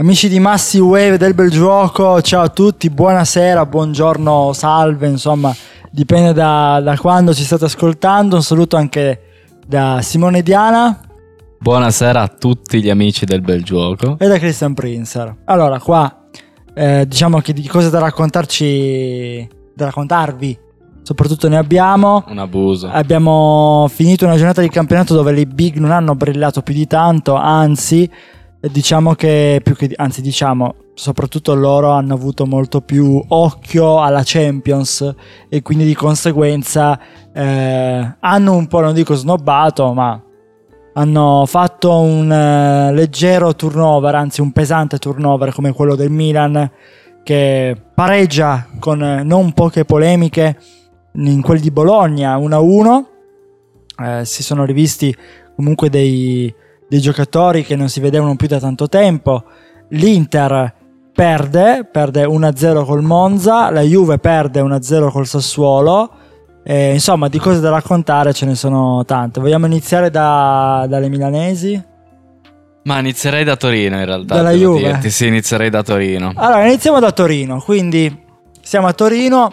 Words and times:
Amici 0.00 0.28
di 0.28 0.38
Massi 0.38 0.78
Wave 0.78 1.18
del 1.18 1.34
bel 1.34 1.50
gioco, 1.50 2.22
ciao 2.22 2.42
a 2.42 2.48
tutti, 2.50 2.88
buonasera, 2.88 3.66
buongiorno, 3.66 4.52
salve, 4.52 5.08
insomma, 5.08 5.52
dipende 5.90 6.32
da, 6.32 6.80
da 6.80 6.96
quando 6.96 7.34
ci 7.34 7.42
state 7.42 7.64
ascoltando. 7.64 8.36
Un 8.36 8.42
saluto 8.44 8.76
anche 8.76 9.22
da 9.66 9.98
Simone 10.00 10.42
Diana 10.42 11.00
Buonasera 11.58 12.22
a 12.22 12.28
tutti 12.28 12.80
gli 12.80 12.88
amici 12.88 13.24
del 13.24 13.40
bel 13.40 13.64
gioco. 13.64 14.16
e 14.20 14.28
da 14.28 14.38
Christian 14.38 14.72
Prinzer. 14.72 15.34
Allora, 15.46 15.80
qua 15.80 16.26
eh, 16.74 17.04
diciamo 17.04 17.40
che 17.40 17.52
di 17.52 17.66
cose 17.66 17.90
da 17.90 17.98
raccontarci, 17.98 19.48
da 19.74 19.86
raccontarvi, 19.86 20.56
soprattutto 21.02 21.48
ne 21.48 21.56
abbiamo. 21.56 22.22
Un 22.28 22.38
abuso. 22.38 22.88
Abbiamo 22.88 23.90
finito 23.92 24.26
una 24.26 24.36
giornata 24.36 24.60
di 24.60 24.68
campionato 24.68 25.12
dove 25.14 25.32
le 25.32 25.44
big 25.44 25.78
non 25.78 25.90
hanno 25.90 26.14
brillato 26.14 26.62
più 26.62 26.74
di 26.74 26.86
tanto, 26.86 27.34
anzi, 27.34 28.08
diciamo 28.60 29.14
che 29.14 29.60
più 29.62 29.74
che 29.74 29.92
anzi, 29.96 30.20
diciamo, 30.20 30.74
soprattutto 30.94 31.54
loro 31.54 31.90
hanno 31.90 32.14
avuto 32.14 32.44
molto 32.44 32.80
più 32.80 33.22
occhio 33.28 34.02
alla 34.02 34.22
Champions 34.24 35.14
e 35.48 35.62
quindi 35.62 35.84
di 35.84 35.94
conseguenza 35.94 36.98
eh, 37.32 38.16
hanno 38.18 38.54
un 38.54 38.66
po', 38.66 38.80
non 38.80 38.94
dico 38.94 39.14
snobbato, 39.14 39.92
ma 39.92 40.20
hanno 40.94 41.44
fatto 41.46 42.00
un 42.00 42.30
eh, 42.30 42.92
leggero 42.92 43.54
turnover, 43.54 44.14
anzi 44.16 44.40
un 44.40 44.50
pesante 44.50 44.98
turnover 44.98 45.52
come 45.52 45.72
quello 45.72 45.94
del 45.94 46.10
Milan 46.10 46.70
che 47.22 47.76
pareggia 47.94 48.66
con 48.80 49.02
eh, 49.02 49.22
non 49.22 49.52
poche 49.52 49.84
polemiche 49.84 50.58
in 51.12 51.42
quelli 51.42 51.60
di 51.60 51.70
Bologna 51.70 52.36
1-1. 52.36 53.04
Eh, 54.04 54.24
si 54.24 54.42
sono 54.42 54.64
rivisti 54.64 55.14
comunque 55.54 55.88
dei, 55.90 56.52
dei 56.88 57.00
giocatori 57.00 57.64
che 57.64 57.76
non 57.76 57.88
si 57.88 58.00
vedevano 58.00 58.36
più 58.36 58.48
da 58.48 58.58
tanto 58.58 58.88
tempo. 58.88 59.44
L'Inter 59.90 60.74
perde, 61.12 61.88
perde 61.90 62.24
1-0 62.24 62.84
col 62.84 63.02
Monza, 63.02 63.70
la 63.70 63.82
Juve 63.82 64.18
perde 64.18 64.60
1-0 64.60 65.10
col 65.10 65.26
Sassuolo. 65.26 66.10
Eh, 66.64 66.92
insomma, 66.92 67.28
di 67.28 67.38
cose 67.38 67.60
da 67.60 67.70
raccontare 67.70 68.32
ce 68.32 68.44
ne 68.46 68.54
sono 68.54 69.04
tante. 69.04 69.40
Vogliamo 69.40 69.66
iniziare 69.66 70.10
da- 70.10 70.86
dalle 70.88 71.08
milanesi? 71.08 71.82
Ma 72.84 72.98
inizierei 73.00 73.44
da 73.44 73.56
Torino 73.56 73.98
in 73.98 74.04
realtà. 74.04 74.34
Dalla 74.36 74.52
Juve? 74.52 74.80
dirti. 74.80 75.10
Sì, 75.10 75.26
inizierei 75.26 75.70
da 75.70 75.82
Torino. 75.82 76.32
Allora, 76.34 76.66
iniziamo 76.66 77.00
da 77.00 77.12
Torino. 77.12 77.60
Quindi 77.60 78.24
siamo 78.62 78.86
a 78.86 78.92
Torino, 78.92 79.50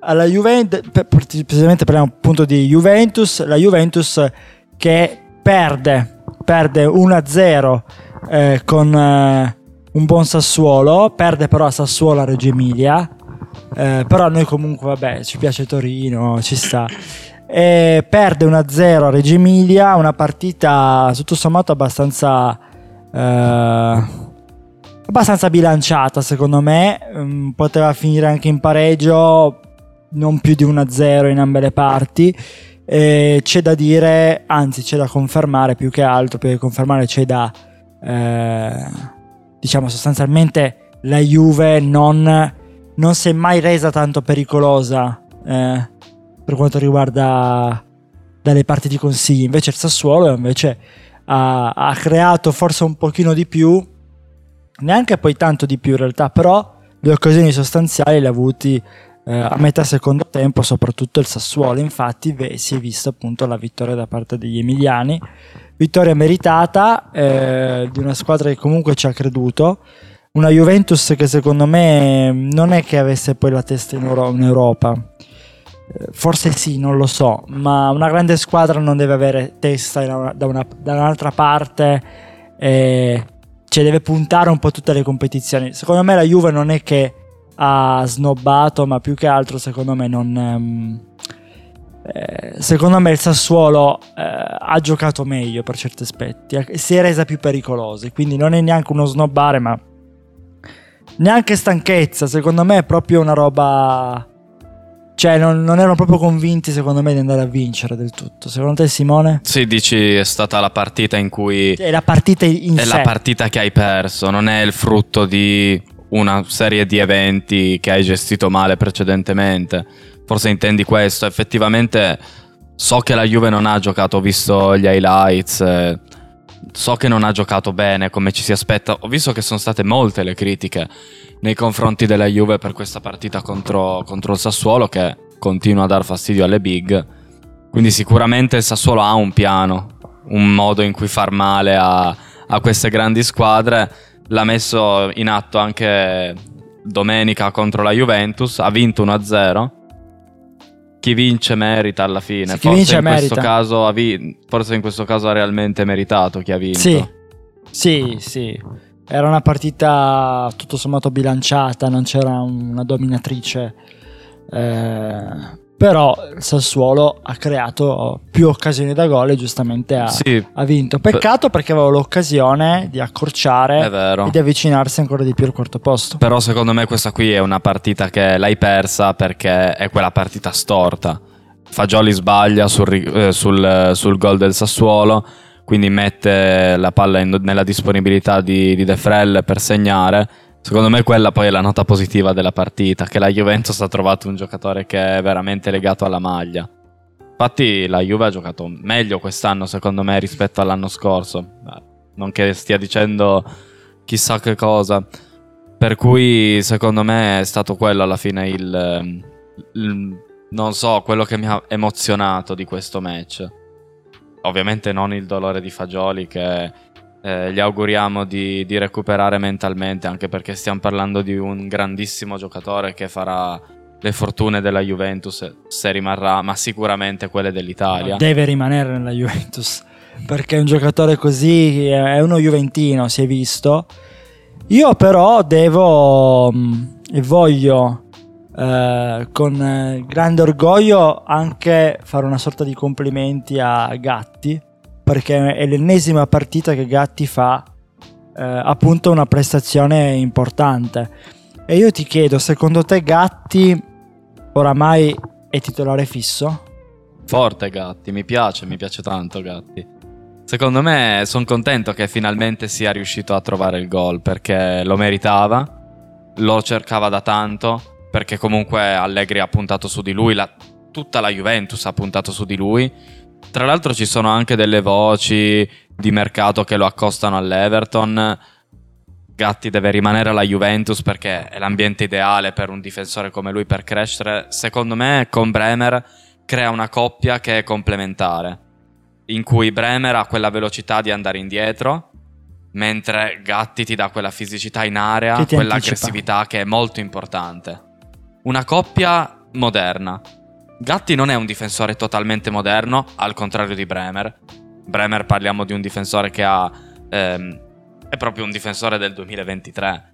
alla 0.00 0.24
Juventus, 0.24 0.80
precisamente 1.08 1.84
parliamo 1.84 2.10
appunto 2.14 2.44
di 2.44 2.66
Juventus, 2.66 3.44
la 3.44 3.56
Juventus 3.56 4.24
che 4.76 5.18
perde, 5.42 6.19
perde 6.50 6.84
1-0 6.84 7.82
eh, 8.28 8.62
con 8.64 8.92
eh, 8.92 9.56
un 9.92 10.04
buon 10.04 10.24
Sassuolo, 10.24 11.12
perde 11.14 11.46
però 11.46 11.66
a 11.66 11.70
Sassuolo 11.70 12.22
a 12.22 12.24
Reggio 12.24 12.48
Emilia, 12.48 13.08
eh, 13.76 14.04
però 14.08 14.24
a 14.24 14.28
noi 14.30 14.44
comunque 14.44 14.88
vabbè 14.88 15.22
ci 15.22 15.38
piace 15.38 15.64
Torino, 15.64 16.42
ci 16.42 16.56
sta. 16.56 16.88
E 17.46 18.04
perde 18.10 18.46
1-0 18.46 18.82
a 18.82 19.10
Reggio 19.10 19.34
Emilia, 19.34 19.94
una 19.94 20.12
partita 20.12 21.12
tutto 21.14 21.36
sommato 21.36 21.70
abbastanza... 21.70 22.58
eh, 23.14 24.02
abbastanza 25.06 25.50
bilanciata 25.50 26.20
secondo 26.20 26.60
me, 26.60 26.98
Mm, 27.16 27.50
poteva 27.50 27.92
finire 27.92 28.26
anche 28.26 28.48
in 28.48 28.58
pareggio, 28.58 29.60
non 30.14 30.40
più 30.40 30.56
di 30.56 30.64
1-0 30.64 31.30
in 31.30 31.38
ambe 31.38 31.60
le 31.60 31.70
parti. 31.70 32.36
E 32.92 33.38
c'è 33.44 33.62
da 33.62 33.76
dire, 33.76 34.42
anzi 34.48 34.82
c'è 34.82 34.96
da 34.96 35.06
confermare 35.06 35.76
più 35.76 35.90
che 35.90 36.02
altro, 36.02 36.38
più 36.38 36.48
che 36.48 36.58
confermare 36.58 37.06
c'è 37.06 37.24
da, 37.24 37.48
eh, 38.02 38.84
diciamo 39.60 39.88
sostanzialmente 39.88 40.88
la 41.02 41.18
Juve 41.18 41.78
non, 41.78 42.52
non 42.96 43.14
si 43.14 43.28
è 43.28 43.32
mai 43.32 43.60
resa 43.60 43.92
tanto 43.92 44.22
pericolosa 44.22 45.22
eh, 45.46 45.88
per 46.44 46.54
quanto 46.56 46.80
riguarda 46.80 47.80
dalle 48.42 48.64
parti 48.64 48.88
di 48.88 48.98
consigli, 48.98 49.44
invece 49.44 49.70
il 49.70 49.76
Sassuolo 49.76 50.34
invece 50.34 50.76
ha, 51.26 51.70
ha 51.70 51.94
creato 51.94 52.50
forse 52.50 52.82
un 52.82 52.96
pochino 52.96 53.34
di 53.34 53.46
più, 53.46 53.80
neanche 54.80 55.16
poi 55.16 55.34
tanto 55.34 55.64
di 55.64 55.78
più 55.78 55.92
in 55.92 55.98
realtà, 55.98 56.28
però 56.30 56.78
le 56.98 57.12
occasioni 57.12 57.52
sostanziali 57.52 58.18
le 58.18 58.26
ha 58.26 58.30
avuti 58.30 58.82
eh, 59.24 59.38
a 59.38 59.56
metà 59.58 59.84
secondo 59.84 60.26
tempo, 60.28 60.62
soprattutto 60.62 61.20
il 61.20 61.26
Sassuolo. 61.26 61.80
Infatti, 61.80 62.32
beh, 62.32 62.56
si 62.56 62.74
è 62.74 62.78
vista 62.78 63.10
appunto 63.10 63.46
la 63.46 63.56
vittoria 63.56 63.94
da 63.94 64.06
parte 64.06 64.38
degli 64.38 64.58
emiliani. 64.58 65.20
Vittoria 65.76 66.14
meritata 66.14 67.10
eh, 67.10 67.88
di 67.90 67.98
una 67.98 68.14
squadra 68.14 68.48
che 68.48 68.56
comunque 68.56 68.94
ci 68.94 69.06
ha 69.06 69.12
creduto. 69.12 69.78
Una 70.32 70.48
Juventus 70.48 71.14
che 71.16 71.26
secondo 71.26 71.66
me 71.66 72.30
non 72.32 72.72
è 72.72 72.84
che 72.84 72.98
avesse 72.98 73.34
poi 73.34 73.50
la 73.50 73.62
testa 73.62 73.96
in, 73.96 74.04
Euro- 74.04 74.30
in 74.30 74.42
Europa. 74.42 74.92
Eh, 74.92 76.06
Forse 76.12 76.52
sì, 76.52 76.78
non 76.78 76.96
lo 76.96 77.06
so, 77.06 77.44
ma 77.48 77.90
una 77.90 78.08
grande 78.08 78.36
squadra 78.36 78.78
non 78.78 78.96
deve 78.96 79.12
avere 79.12 79.54
testa 79.58 80.04
da, 80.04 80.46
una- 80.46 80.66
da 80.78 80.92
un'altra 80.92 81.30
parte 81.30 82.02
e 82.58 83.24
cioè 83.68 83.84
deve 83.84 84.00
puntare 84.00 84.50
un 84.50 84.58
po' 84.58 84.70
tutte 84.70 84.92
le 84.92 85.02
competizioni. 85.02 85.72
Secondo 85.72 86.02
me 86.02 86.14
la 86.14 86.22
Juve 86.22 86.50
non 86.50 86.70
è 86.70 86.82
che 86.82 87.14
ha 87.62 88.02
snobbato, 88.06 88.86
ma 88.86 89.00
più 89.00 89.14
che 89.14 89.26
altro 89.26 89.58
secondo 89.58 89.94
me 89.94 90.08
non... 90.08 90.98
eh, 92.02 92.54
secondo 92.58 92.98
me 92.98 93.10
il 93.10 93.18
Sassuolo 93.18 93.98
eh, 94.16 94.22
ha 94.58 94.78
giocato 94.80 95.24
meglio 95.24 95.62
per 95.62 95.76
certi 95.76 96.04
aspetti, 96.04 96.56
eh, 96.56 96.78
si 96.78 96.94
è 96.94 97.02
resa 97.02 97.26
più 97.26 97.38
pericolosa, 97.38 98.10
quindi 98.12 98.38
non 98.38 98.54
è 98.54 98.62
neanche 98.62 98.92
uno 98.92 99.04
snobbare, 99.04 99.58
ma 99.58 99.78
neanche 101.18 101.54
stanchezza, 101.54 102.26
secondo 102.26 102.64
me 102.64 102.78
è 102.78 102.84
proprio 102.84 103.20
una 103.20 103.34
roba... 103.34 104.24
Cioè 105.14 105.36
non, 105.36 105.62
non 105.62 105.78
erano 105.78 105.96
proprio 105.96 106.16
convinti 106.16 106.72
secondo 106.72 107.02
me 107.02 107.12
di 107.12 107.18
andare 107.18 107.42
a 107.42 107.44
vincere 107.44 107.94
del 107.94 108.08
tutto. 108.08 108.48
Secondo 108.48 108.76
te 108.76 108.88
Simone? 108.88 109.40
Sì, 109.42 109.66
dici 109.66 110.14
è 110.14 110.24
stata 110.24 110.60
la 110.60 110.70
partita 110.70 111.18
in 111.18 111.28
cui 111.28 111.74
È 111.74 111.90
la 111.90 112.00
partita 112.00 112.46
in 112.46 112.78
è 112.78 112.84
sé. 112.84 112.96
la 112.96 113.02
partita 113.02 113.50
che 113.50 113.58
hai 113.58 113.70
perso, 113.70 114.30
non 114.30 114.48
è 114.48 114.62
il 114.62 114.72
frutto 114.72 115.26
di 115.26 115.78
una 116.10 116.44
serie 116.46 116.86
di 116.86 116.98
eventi 116.98 117.78
che 117.80 117.90
hai 117.90 118.02
gestito 118.02 118.50
male 118.50 118.76
precedentemente. 118.76 119.86
Forse 120.26 120.48
intendi 120.48 120.84
questo. 120.84 121.26
Effettivamente 121.26 122.18
so 122.74 122.98
che 123.00 123.14
la 123.14 123.24
Juve 123.24 123.50
non 123.50 123.66
ha 123.66 123.78
giocato, 123.78 124.18
ho 124.18 124.20
visto 124.20 124.76
gli 124.76 124.86
highlights. 124.86 125.60
eh, 125.60 125.98
So 126.72 126.94
che 126.94 127.08
non 127.08 127.24
ha 127.24 127.32
giocato 127.32 127.72
bene 127.72 128.10
come 128.10 128.32
ci 128.32 128.42
si 128.42 128.52
aspetta. 128.52 128.96
Ho 129.00 129.08
visto 129.08 129.32
che 129.32 129.40
sono 129.40 129.58
state 129.58 129.82
molte 129.82 130.22
le 130.22 130.34
critiche 130.34 130.88
nei 131.40 131.54
confronti 131.54 132.06
della 132.06 132.26
Juve 132.26 132.58
per 132.58 132.72
questa 132.74 133.00
partita 133.00 133.40
contro, 133.40 134.02
contro 134.04 134.34
il 134.34 134.38
Sassuolo 134.38 134.86
che 134.86 135.16
continua 135.38 135.84
a 135.84 135.86
dar 135.86 136.04
fastidio 136.04 136.44
alle 136.44 136.60
big. 136.60 137.06
Quindi 137.70 137.90
sicuramente 137.90 138.56
il 138.56 138.62
Sassuolo 138.62 139.00
ha 139.00 139.14
un 139.14 139.32
piano, 139.32 139.96
un 140.28 140.54
modo 140.54 140.82
in 140.82 140.92
cui 140.92 141.08
far 141.08 141.30
male 141.30 141.76
a, 141.76 142.14
a 142.46 142.60
queste 142.60 142.90
grandi 142.90 143.22
squadre. 143.22 143.90
L'ha 144.32 144.44
messo 144.44 145.10
in 145.14 145.28
atto 145.28 145.58
anche 145.58 146.34
domenica 146.82 147.50
contro 147.50 147.82
la 147.82 147.90
Juventus, 147.92 148.58
ha 148.60 148.70
vinto 148.70 149.04
1-0. 149.04 149.70
Chi 151.00 151.14
vince 151.14 151.54
merita 151.54 152.04
alla 152.04 152.20
fine. 152.20 152.52
Sì, 152.52 152.58
forse, 152.58 152.76
vince 152.76 152.96
in 152.96 153.02
questo 153.02 153.34
merita. 153.34 153.40
caso 153.40 153.86
ha 153.86 153.92
vi- 153.92 154.36
forse 154.46 154.74
in 154.74 154.80
questo 154.80 155.04
caso 155.04 155.28
ha 155.28 155.32
realmente 155.32 155.84
meritato 155.84 156.40
chi 156.40 156.52
ha 156.52 156.58
vinto. 156.58 156.78
Sì, 156.78 157.04
sì, 157.70 158.16
sì. 158.18 158.60
Era 159.08 159.26
una 159.26 159.40
partita 159.40 160.48
tutto 160.56 160.76
sommato 160.76 161.10
bilanciata, 161.10 161.88
non 161.88 162.02
c'era 162.04 162.40
una 162.40 162.84
dominatrice. 162.84 163.74
eh, 164.52 165.58
però 165.80 166.14
il 166.36 166.42
Sassuolo 166.42 167.20
ha 167.22 167.34
creato 167.36 168.20
più 168.30 168.48
occasioni 168.48 168.92
da 168.92 169.06
gol 169.06 169.30
e 169.30 169.34
giustamente 169.34 169.96
ha, 169.96 170.08
Sì, 170.08 170.44
ha 170.52 170.64
vinto. 170.64 170.98
Peccato 170.98 171.48
perché 171.48 171.72
aveva 171.72 171.88
l'occasione 171.88 172.88
di 172.90 173.00
accorciare 173.00 173.86
e 174.26 174.30
di 174.30 174.36
avvicinarsi 174.36 175.00
ancora 175.00 175.24
di 175.24 175.32
più 175.32 175.46
al 175.46 175.52
quarto 175.54 175.78
posto. 175.78 176.18
Però 176.18 176.38
secondo 176.38 176.74
me 176.74 176.84
questa 176.84 177.12
qui 177.12 177.32
è 177.32 177.38
una 177.38 177.60
partita 177.60 178.10
che 178.10 178.36
l'hai 178.36 178.58
persa 178.58 179.14
perché 179.14 179.72
è 179.72 179.88
quella 179.88 180.10
partita 180.10 180.50
storta. 180.50 181.18
Fagioli 181.64 182.12
sbaglia 182.12 182.68
sul, 182.68 182.92
eh, 182.92 183.32
sul- 183.32 183.92
sul 183.94 184.18
gol 184.18 184.36
del 184.36 184.52
Sassuolo, 184.52 185.24
quindi 185.64 185.88
mette 185.88 186.76
la 186.76 186.92
palla 186.92 187.20
in- 187.20 187.38
nella 187.40 187.64
disponibilità 187.64 188.42
di, 188.42 188.76
di 188.76 188.84
De 188.84 188.98
Frel 188.98 189.44
per 189.46 189.58
segnare. 189.58 190.28
Secondo 190.62 190.90
me 190.90 191.02
quella 191.02 191.32
poi 191.32 191.46
è 191.46 191.50
la 191.50 191.62
nota 191.62 191.84
positiva 191.84 192.32
della 192.32 192.52
partita, 192.52 193.06
che 193.06 193.18
la 193.18 193.28
Juventus 193.28 193.80
ha 193.80 193.88
trovato 193.88 194.28
un 194.28 194.36
giocatore 194.36 194.86
che 194.86 195.16
è 195.16 195.22
veramente 195.22 195.70
legato 195.70 196.04
alla 196.04 196.18
maglia. 196.18 196.68
Infatti 197.30 197.86
la 197.86 198.00
Juve 198.00 198.26
ha 198.26 198.30
giocato 198.30 198.66
meglio 198.68 199.18
quest'anno 199.18 199.64
secondo 199.64 200.02
me 200.02 200.18
rispetto 200.18 200.60
all'anno 200.60 200.88
scorso. 200.88 201.44
Non 202.14 202.32
che 202.32 202.52
stia 202.52 202.76
dicendo 202.76 203.42
chissà 204.04 204.38
che 204.38 204.54
cosa. 204.54 205.04
Per 205.78 205.94
cui 205.96 206.60
secondo 206.62 207.02
me 207.02 207.40
è 207.40 207.44
stato 207.44 207.76
quello 207.76 208.02
alla 208.02 208.18
fine 208.18 208.50
il, 208.50 208.74
ehm, 208.74 209.24
il- 209.72 210.16
non 210.50 210.74
so, 210.74 211.00
quello 211.02 211.24
che 211.24 211.38
mi 211.38 211.46
ha 211.46 211.62
emozionato 211.68 212.54
di 212.54 212.64
questo 212.66 213.00
match. 213.00 213.46
Ovviamente 214.42 214.92
non 214.92 215.14
il 215.14 215.24
dolore 215.24 215.62
di 215.62 215.70
Fagioli 215.70 216.26
che 216.26 216.70
eh, 217.22 217.52
gli 217.52 217.60
auguriamo 217.60 218.24
di, 218.24 218.64
di, 218.64 218.78
recuperare 218.78 219.38
mentalmente, 219.38 220.06
anche 220.06 220.28
perché 220.28 220.54
stiamo 220.54 220.80
parlando 220.80 221.22
di 221.22 221.36
un 221.36 221.68
grandissimo 221.68 222.36
giocatore 222.36 222.94
che 222.94 223.08
farà 223.08 223.60
le 224.00 224.12
fortune 224.12 224.62
della 224.62 224.80
Juventus 224.80 225.54
se 225.68 225.92
rimarrà, 225.92 226.40
ma 226.40 226.54
sicuramente 226.54 227.28
quelle 227.28 227.52
dell'italia. 227.52 228.16
Deve 228.16 228.44
rimanere 228.44 228.92
nella 228.92 229.10
Juventus, 229.10 229.84
perché 230.26 230.56
un 230.56 230.64
giocatore 230.64 231.16
così 231.16 231.86
è 231.88 232.20
uno 232.20 232.38
Juventino, 232.38 233.08
si 233.08 233.22
è 233.22 233.26
visto. 233.26 233.86
Io 234.68 234.94
però 234.94 235.42
devo 235.42 236.50
mm, 236.52 236.82
e 237.12 237.20
voglio 237.22 238.04
eh, 238.56 239.28
con 239.32 239.60
eh, 239.60 240.04
grande 240.06 240.42
orgoglio 240.42 241.22
anche 241.26 241.98
fare 242.02 242.24
una 242.24 242.38
sorta 242.38 242.64
di 242.64 242.72
complimenti 242.72 243.58
a 243.58 243.94
Gatti 243.96 244.68
perché 245.10 245.56
è 245.56 245.66
l'ennesima 245.66 246.28
partita 246.28 246.72
che 246.72 246.86
Gatti 246.86 247.26
fa 247.26 247.64
eh, 248.32 248.44
appunto 248.44 249.10
una 249.10 249.26
prestazione 249.26 250.12
importante. 250.12 251.10
E 251.66 251.76
io 251.76 251.90
ti 251.90 252.04
chiedo, 252.04 252.38
secondo 252.38 252.84
te 252.84 253.02
Gatti 253.02 253.76
oramai 254.52 255.12
è 255.50 255.58
titolare 255.58 256.04
fisso? 256.04 256.62
Forte 257.26 257.70
Gatti, 257.70 258.12
mi 258.12 258.24
piace, 258.24 258.66
mi 258.66 258.76
piace 258.76 259.02
tanto 259.02 259.42
Gatti. 259.42 259.84
Secondo 260.44 260.80
me 260.80 261.22
sono 261.26 261.44
contento 261.44 261.92
che 261.92 262.06
finalmente 262.06 262.68
sia 262.68 262.92
riuscito 262.92 263.34
a 263.34 263.40
trovare 263.40 263.80
il 263.80 263.88
gol 263.88 264.22
perché 264.22 264.84
lo 264.84 264.96
meritava, 264.96 266.30
lo 266.36 266.62
cercava 266.62 267.08
da 267.08 267.20
tanto, 267.20 267.82
perché 268.12 268.38
comunque 268.38 268.80
Allegri 268.94 269.40
ha 269.40 269.48
puntato 269.48 269.88
su 269.88 270.02
di 270.02 270.12
lui, 270.12 270.34
la, 270.34 270.48
tutta 270.92 271.18
la 271.18 271.30
Juventus 271.30 271.84
ha 271.86 271.92
puntato 271.92 272.30
su 272.30 272.44
di 272.44 272.54
lui 272.54 273.18
tra 273.50 273.64
l'altro 273.64 273.92
ci 273.94 274.06
sono 274.06 274.28
anche 274.28 274.56
delle 274.56 274.80
voci 274.80 275.68
di 275.88 276.10
mercato 276.10 276.64
che 276.64 276.76
lo 276.76 276.86
accostano 276.86 277.36
all'Everton. 277.36 278.38
Gatti 279.34 279.70
deve 279.70 279.90
rimanere 279.90 280.30
alla 280.30 280.42
Juventus 280.42 281.02
perché 281.02 281.48
è 281.48 281.58
l'ambiente 281.58 282.04
ideale 282.04 282.52
per 282.52 282.68
un 282.70 282.80
difensore 282.80 283.30
come 283.30 283.52
lui 283.52 283.64
per 283.64 283.84
crescere. 283.84 284.46
Secondo 284.48 284.94
me 284.94 285.28
con 285.30 285.50
Bremer 285.50 286.04
crea 286.44 286.70
una 286.70 286.88
coppia 286.88 287.40
che 287.40 287.58
è 287.58 287.62
complementare, 287.62 288.58
in 289.26 289.42
cui 289.42 289.72
Bremer 289.72 290.16
ha 290.16 290.26
quella 290.26 290.50
velocità 290.50 291.00
di 291.00 291.10
andare 291.10 291.38
indietro, 291.38 292.10
mentre 292.72 293.40
Gatti 293.42 293.84
ti 293.84 293.94
dà 293.94 294.10
quella 294.10 294.30
fisicità 294.30 294.84
in 294.84 294.96
area, 294.96 295.44
quell'aggressività 295.46 296.46
che 296.46 296.60
è 296.60 296.64
molto 296.64 297.00
importante. 297.00 297.80
Una 298.42 298.64
coppia 298.64 299.46
moderna 299.52 300.20
Gatti 300.82 301.14
non 301.14 301.28
è 301.28 301.34
un 301.34 301.44
difensore 301.44 301.94
totalmente 301.94 302.48
moderno, 302.48 303.04
al 303.16 303.34
contrario 303.34 303.74
di 303.74 303.84
Bremer. 303.84 304.38
Bremer 304.86 305.26
parliamo 305.26 305.64
di 305.64 305.74
un 305.74 305.82
difensore 305.82 306.30
che 306.30 306.42
ha... 306.42 306.72
Ehm, 307.10 307.60
è 308.08 308.16
proprio 308.16 308.44
un 308.44 308.50
difensore 308.50 308.96
del 308.96 309.12
2023. 309.12 310.08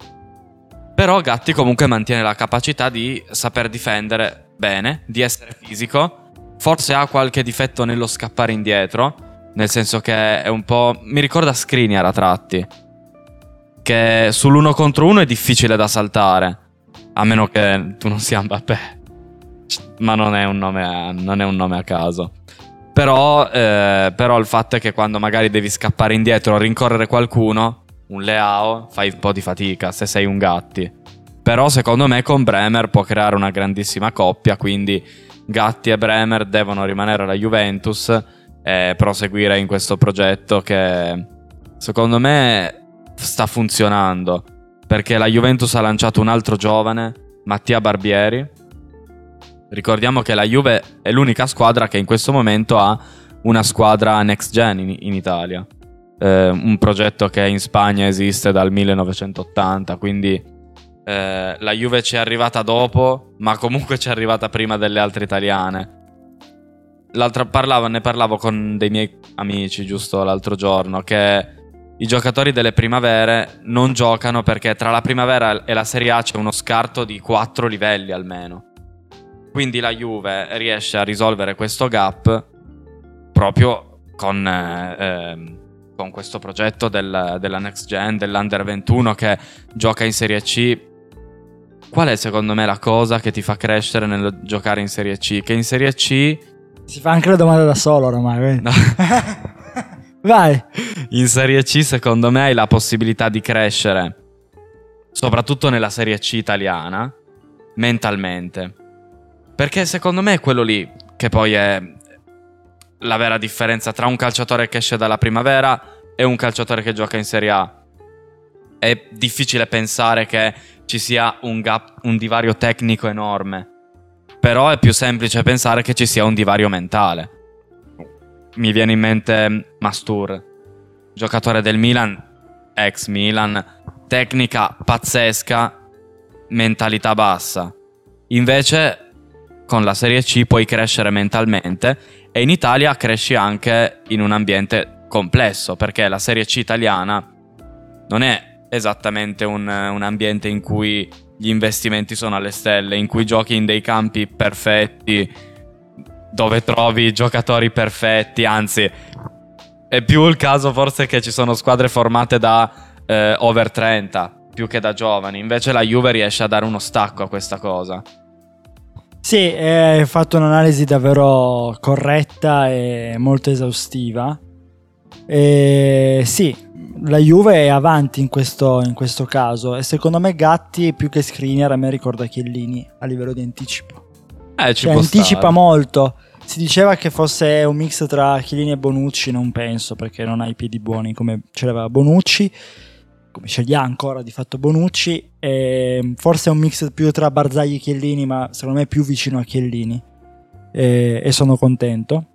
Però 0.93 1.21
Gatti 1.21 1.53
comunque 1.53 1.87
mantiene 1.87 2.21
la 2.21 2.35
capacità 2.35 2.89
di 2.89 3.23
saper 3.31 3.69
difendere 3.69 4.49
bene, 4.57 5.03
di 5.07 5.21
essere 5.21 5.55
fisico. 5.57 6.31
Forse 6.59 6.93
ha 6.93 7.07
qualche 7.07 7.43
difetto 7.43 7.85
nello 7.85 8.05
scappare 8.05 8.51
indietro, 8.51 9.15
nel 9.53 9.69
senso 9.69 10.01
che 10.01 10.41
è 10.43 10.49
un 10.49 10.63
po'... 10.63 10.99
mi 11.03 11.21
ricorda 11.21 11.53
Skriniar 11.53 12.03
a 12.03 12.11
tratti. 12.11 12.67
Che 13.81 14.27
sull'uno 14.31 14.73
contro 14.73 15.05
uno 15.05 15.21
è 15.21 15.25
difficile 15.25 15.77
da 15.77 15.87
saltare. 15.87 16.57
A 17.13 17.23
meno 17.23 17.47
che 17.47 17.95
tu 17.97 18.09
non 18.09 18.19
sia 18.19 18.41
Mbappé 18.41 18.96
ma 19.99 20.15
non 20.15 20.35
è 20.35 20.45
un 20.45 20.57
nome 20.57 20.83
a, 20.83 21.11
non 21.11 21.41
è 21.41 21.45
un 21.45 21.55
nome 21.55 21.77
a 21.77 21.83
caso. 21.83 22.31
Però, 22.93 23.47
eh, 23.49 24.11
però, 24.15 24.39
il 24.39 24.45
fatto 24.45 24.75
è 24.75 24.79
che 24.79 24.91
quando 24.91 25.19
magari 25.19 25.49
devi 25.49 25.69
scappare 25.69 26.15
indietro 26.15 26.55
o 26.55 26.57
rincorrere 26.57 27.05
qualcuno, 27.05 27.83
un 28.07 28.21
Leao, 28.21 28.87
fai 28.89 29.11
un 29.13 29.19
po' 29.19 29.31
di 29.31 29.41
fatica 29.41 29.91
se 29.91 30.05
sei 30.05 30.25
un 30.25 30.37
Gatti. 30.37 30.91
Però 31.43 31.69
secondo 31.69 32.07
me 32.07 32.23
con 32.23 32.43
Bremer 32.43 32.89
può 32.89 33.03
creare 33.03 33.35
una 33.35 33.51
grandissima 33.51 34.11
coppia, 34.11 34.57
quindi 34.57 35.01
Gatti 35.45 35.91
e 35.91 35.97
Bremer 35.97 36.45
devono 36.45 36.85
rimanere 36.85 37.23
alla 37.23 37.35
Juventus 37.35 38.09
e 38.63 38.95
proseguire 38.97 39.57
in 39.59 39.67
questo 39.67 39.95
progetto 39.95 40.61
che 40.61 41.25
secondo 41.77 42.19
me 42.19 42.87
sta 43.15 43.45
funzionando. 43.45 44.43
Perché 44.85 45.17
la 45.17 45.27
Juventus 45.27 45.73
ha 45.75 45.81
lanciato 45.81 46.19
un 46.19 46.29
altro 46.29 46.55
giovane, 46.55 47.13
Mattia 47.45 47.79
Barbieri, 47.79 48.45
Ricordiamo 49.69 50.21
che 50.21 50.33
la 50.33 50.43
Juve 50.43 50.81
è 51.01 51.11
l'unica 51.11 51.45
squadra 51.45 51.87
che 51.87 51.97
in 51.97 52.05
questo 52.05 52.31
momento 52.31 52.77
ha 52.77 52.97
una 53.43 53.63
squadra 53.63 54.21
next 54.23 54.51
gen 54.53 54.79
in, 54.79 54.95
in 54.99 55.13
Italia. 55.13 55.65
Eh, 56.19 56.49
un 56.49 56.77
progetto 56.77 57.27
che 57.27 57.45
in 57.45 57.59
Spagna 57.59 58.07
esiste 58.07 58.51
dal 58.51 58.71
1980, 58.71 59.97
quindi 59.97 60.41
eh, 61.03 61.55
la 61.59 61.71
Juve 61.71 62.01
ci 62.01 62.15
è 62.15 62.17
arrivata 62.17 62.61
dopo, 62.61 63.33
ma 63.39 63.57
comunque 63.57 63.97
ci 63.97 64.07
è 64.07 64.11
arrivata 64.11 64.49
prima 64.49 64.77
delle 64.77 64.99
altre 64.99 65.25
italiane. 65.25 65.95
Parlavo, 67.49 67.87
ne 67.87 68.01
parlavo 68.01 68.37
con 68.37 68.77
dei 68.77 68.89
miei 68.89 69.17
amici 69.35 69.85
giusto 69.85 70.23
l'altro 70.23 70.55
giorno 70.55 71.01
che 71.01 71.55
i 71.97 72.05
giocatori 72.05 72.51
delle 72.51 72.73
primavere 72.73 73.59
non 73.63 73.93
giocano 73.93 74.43
perché 74.43 74.75
tra 74.75 74.91
la 74.91 75.01
primavera 75.01 75.65
e 75.65 75.73
la 75.73 75.83
Serie 75.83 76.11
A 76.11 76.21
c'è 76.21 76.37
uno 76.37 76.51
scarto 76.51 77.05
di 77.05 77.19
4 77.19 77.67
livelli 77.67 78.11
almeno. 78.11 78.66
Quindi 79.57 79.79
la 79.79 79.89
Juve 79.89 80.55
riesce 80.59 80.97
a 80.97 81.03
risolvere 81.03 81.55
questo 81.55 81.87
gap 81.87 82.45
proprio 83.33 84.01
con, 84.15 84.45
eh, 84.45 84.95
ehm, 84.99 85.57
con 85.95 86.11
questo 86.11 86.37
progetto 86.37 86.89
del, 86.89 87.37
della 87.39 87.57
Next 87.57 87.87
Gen, 87.87 88.17
dell'Under 88.17 88.63
21 88.63 89.15
che 89.15 89.35
gioca 89.73 90.03
in 90.03 90.13
Serie 90.13 90.43
C. 90.43 90.79
Qual 91.89 92.07
è 92.07 92.15
secondo 92.15 92.53
me 92.53 92.67
la 92.67 92.77
cosa 92.77 93.19
che 93.19 93.31
ti 93.31 93.41
fa 93.41 93.57
crescere 93.57 94.05
nel 94.05 94.41
giocare 94.43 94.79
in 94.79 94.89
Serie 94.89 95.17
C? 95.17 95.41
Che 95.41 95.53
in 95.53 95.63
Serie 95.63 95.91
C... 95.95 96.37
Si 96.85 96.99
fa 96.99 97.09
anche 97.09 97.29
la 97.29 97.35
domanda 97.35 97.63
da 97.63 97.73
solo 97.73 98.05
ormai. 98.05 98.61
No. 98.61 98.69
Vai. 100.21 100.63
In 101.09 101.27
Serie 101.27 101.63
C 101.63 101.83
secondo 101.83 102.29
me 102.29 102.41
hai 102.43 102.53
la 102.53 102.67
possibilità 102.67 103.27
di 103.27 103.41
crescere, 103.41 104.17
soprattutto 105.11 105.69
nella 105.69 105.89
Serie 105.89 106.19
C 106.19 106.33
italiana, 106.33 107.11
mentalmente 107.77 108.85
perché 109.57 109.87
secondo 109.87 110.21
me 110.21 110.33
è 110.33 110.39
quello 110.39 110.61
lì 110.61 110.87
che 111.15 111.29
poi 111.29 111.53
è 111.53 111.81
la 112.99 113.17
vera 113.17 113.39
differenza 113.39 113.91
tra 113.91 114.05
un 114.05 114.15
calciatore 114.15 114.69
che 114.69 114.77
esce 114.77 114.97
dalla 114.97 115.17
primavera 115.17 115.97
e 116.15 116.23
un 116.23 116.35
calciatore 116.35 116.83
che 116.83 116.93
gioca 116.93 117.17
in 117.17 117.23
Serie 117.23 117.49
A. 117.49 117.83
È 118.77 119.07
difficile 119.09 119.65
pensare 119.65 120.27
che 120.27 120.53
ci 120.85 120.99
sia 120.99 121.39
un, 121.41 121.61
gap, 121.61 122.01
un 122.03 122.17
divario 122.17 122.55
tecnico 122.55 123.07
enorme. 123.07 123.67
Però 124.39 124.69
è 124.69 124.77
più 124.77 124.93
semplice 124.93 125.41
pensare 125.41 125.81
che 125.81 125.95
ci 125.95 126.05
sia 126.05 126.23
un 126.23 126.35
divario 126.35 126.69
mentale. 126.69 127.31
Mi 128.57 128.71
viene 128.71 128.91
in 128.91 128.99
mente 128.99 129.75
Mastur, 129.79 130.39
giocatore 131.15 131.63
del 131.63 131.79
Milan, 131.79 132.71
ex 132.75 133.07
Milan, 133.07 133.65
tecnica 134.07 134.77
pazzesca, 134.85 135.79
mentalità 136.49 137.15
bassa. 137.15 137.73
Invece 138.27 139.06
con 139.67 139.83
la 139.83 139.93
Serie 139.93 140.23
C 140.23 140.45
puoi 140.45 140.65
crescere 140.65 141.11
mentalmente 141.11 141.97
e 142.31 142.41
in 142.41 142.49
Italia 142.49 142.95
cresci 142.95 143.35
anche 143.35 144.01
in 144.07 144.21
un 144.21 144.31
ambiente 144.31 145.05
complesso 145.07 145.75
perché 145.75 146.07
la 146.07 146.17
Serie 146.17 146.45
C 146.45 146.55
italiana 146.55 147.23
non 148.07 148.23
è 148.23 148.65
esattamente 148.69 149.45
un, 149.45 149.67
un 149.67 150.01
ambiente 150.01 150.47
in 150.47 150.61
cui 150.61 151.07
gli 151.37 151.49
investimenti 151.49 152.15
sono 152.15 152.35
alle 152.35 152.51
stelle, 152.51 152.95
in 152.95 153.05
cui 153.05 153.25
giochi 153.25 153.55
in 153.55 153.65
dei 153.65 153.81
campi 153.81 154.25
perfetti, 154.25 155.31
dove 156.31 156.63
trovi 156.63 157.13
giocatori 157.13 157.69
perfetti, 157.69 158.45
anzi 158.45 158.89
è 159.89 160.01
più 160.01 160.27
il 160.27 160.35
caso 160.35 160.73
forse 160.73 161.05
che 161.05 161.21
ci 161.21 161.31
sono 161.31 161.53
squadre 161.53 161.87
formate 161.87 162.39
da 162.39 162.71
eh, 163.05 163.35
over 163.39 163.71
30 163.71 164.33
più 164.53 164.67
che 164.67 164.79
da 164.79 164.93
giovani, 164.93 165.39
invece 165.39 165.71
la 165.71 165.81
Juve 165.81 166.11
riesce 166.11 166.43
a 166.43 166.47
dare 166.47 166.65
uno 166.65 166.79
stacco 166.79 167.23
a 167.23 167.29
questa 167.29 167.59
cosa. 167.59 168.01
Sì, 169.27 169.35
hai 169.39 170.05
fatto 170.05 170.37
un'analisi 170.37 170.85
davvero 170.85 171.75
corretta 171.81 172.69
e 172.69 173.15
molto 173.17 173.49
esaustiva. 173.49 174.39
E 175.25 176.21
sì, 176.23 176.55
la 177.03 177.17
Juve 177.17 177.55
è 177.55 177.67
avanti 177.67 178.21
in 178.21 178.29
questo, 178.29 178.81
in 178.85 178.93
questo 178.93 179.25
caso 179.25 179.75
e 179.75 179.83
secondo 179.83 180.21
me 180.21 180.33
Gatti 180.33 180.93
più 180.93 181.09
che 181.09 181.21
Skriniar 181.21 181.73
a 181.73 181.75
me 181.75 181.89
ricorda 181.89 182.25
Chiellini 182.25 182.89
a 182.99 183.05
livello 183.05 183.33
di 183.33 183.41
anticipo. 183.41 184.11
Eh, 184.55 184.73
ci 184.73 184.85
cioè, 184.85 184.93
anticipa 184.93 185.39
stare. 185.39 185.53
molto. 185.53 186.15
Si 186.45 186.57
diceva 186.59 186.95
che 186.95 187.09
fosse 187.09 187.65
un 187.65 187.75
mix 187.75 188.07
tra 188.07 188.39
Chiellini 188.39 188.71
e 188.71 188.77
Bonucci, 188.77 189.31
non 189.31 189.51
penso 189.51 189.95
perché 189.95 190.23
non 190.23 190.39
ha 190.39 190.47
i 190.47 190.55
piedi 190.55 190.79
buoni 190.79 191.11
come 191.11 191.41
ce 191.51 191.65
l'aveva 191.65 191.89
Bonucci 191.89 192.49
come 193.37 193.47
ce 193.47 193.61
li 193.61 193.75
ha 193.75 193.81
ancora 193.81 194.23
di 194.23 194.31
fatto 194.31 194.57
Bonucci, 194.57 195.33
e 195.39 196.13
forse 196.17 196.49
è 196.49 196.53
un 196.53 196.57
mix 196.57 196.91
più 196.91 197.11
tra 197.11 197.29
Barzagli 197.29 197.75
e 197.75 197.77
Chiellini, 197.77 198.25
ma 198.25 198.49
secondo 198.51 198.79
me 198.79 198.85
è 198.85 198.87
più 198.87 199.03
vicino 199.03 199.37
a 199.37 199.43
Chiellini 199.43 200.01
e, 200.71 201.21
e 201.23 201.31
sono 201.31 201.55
contento. 201.55 202.25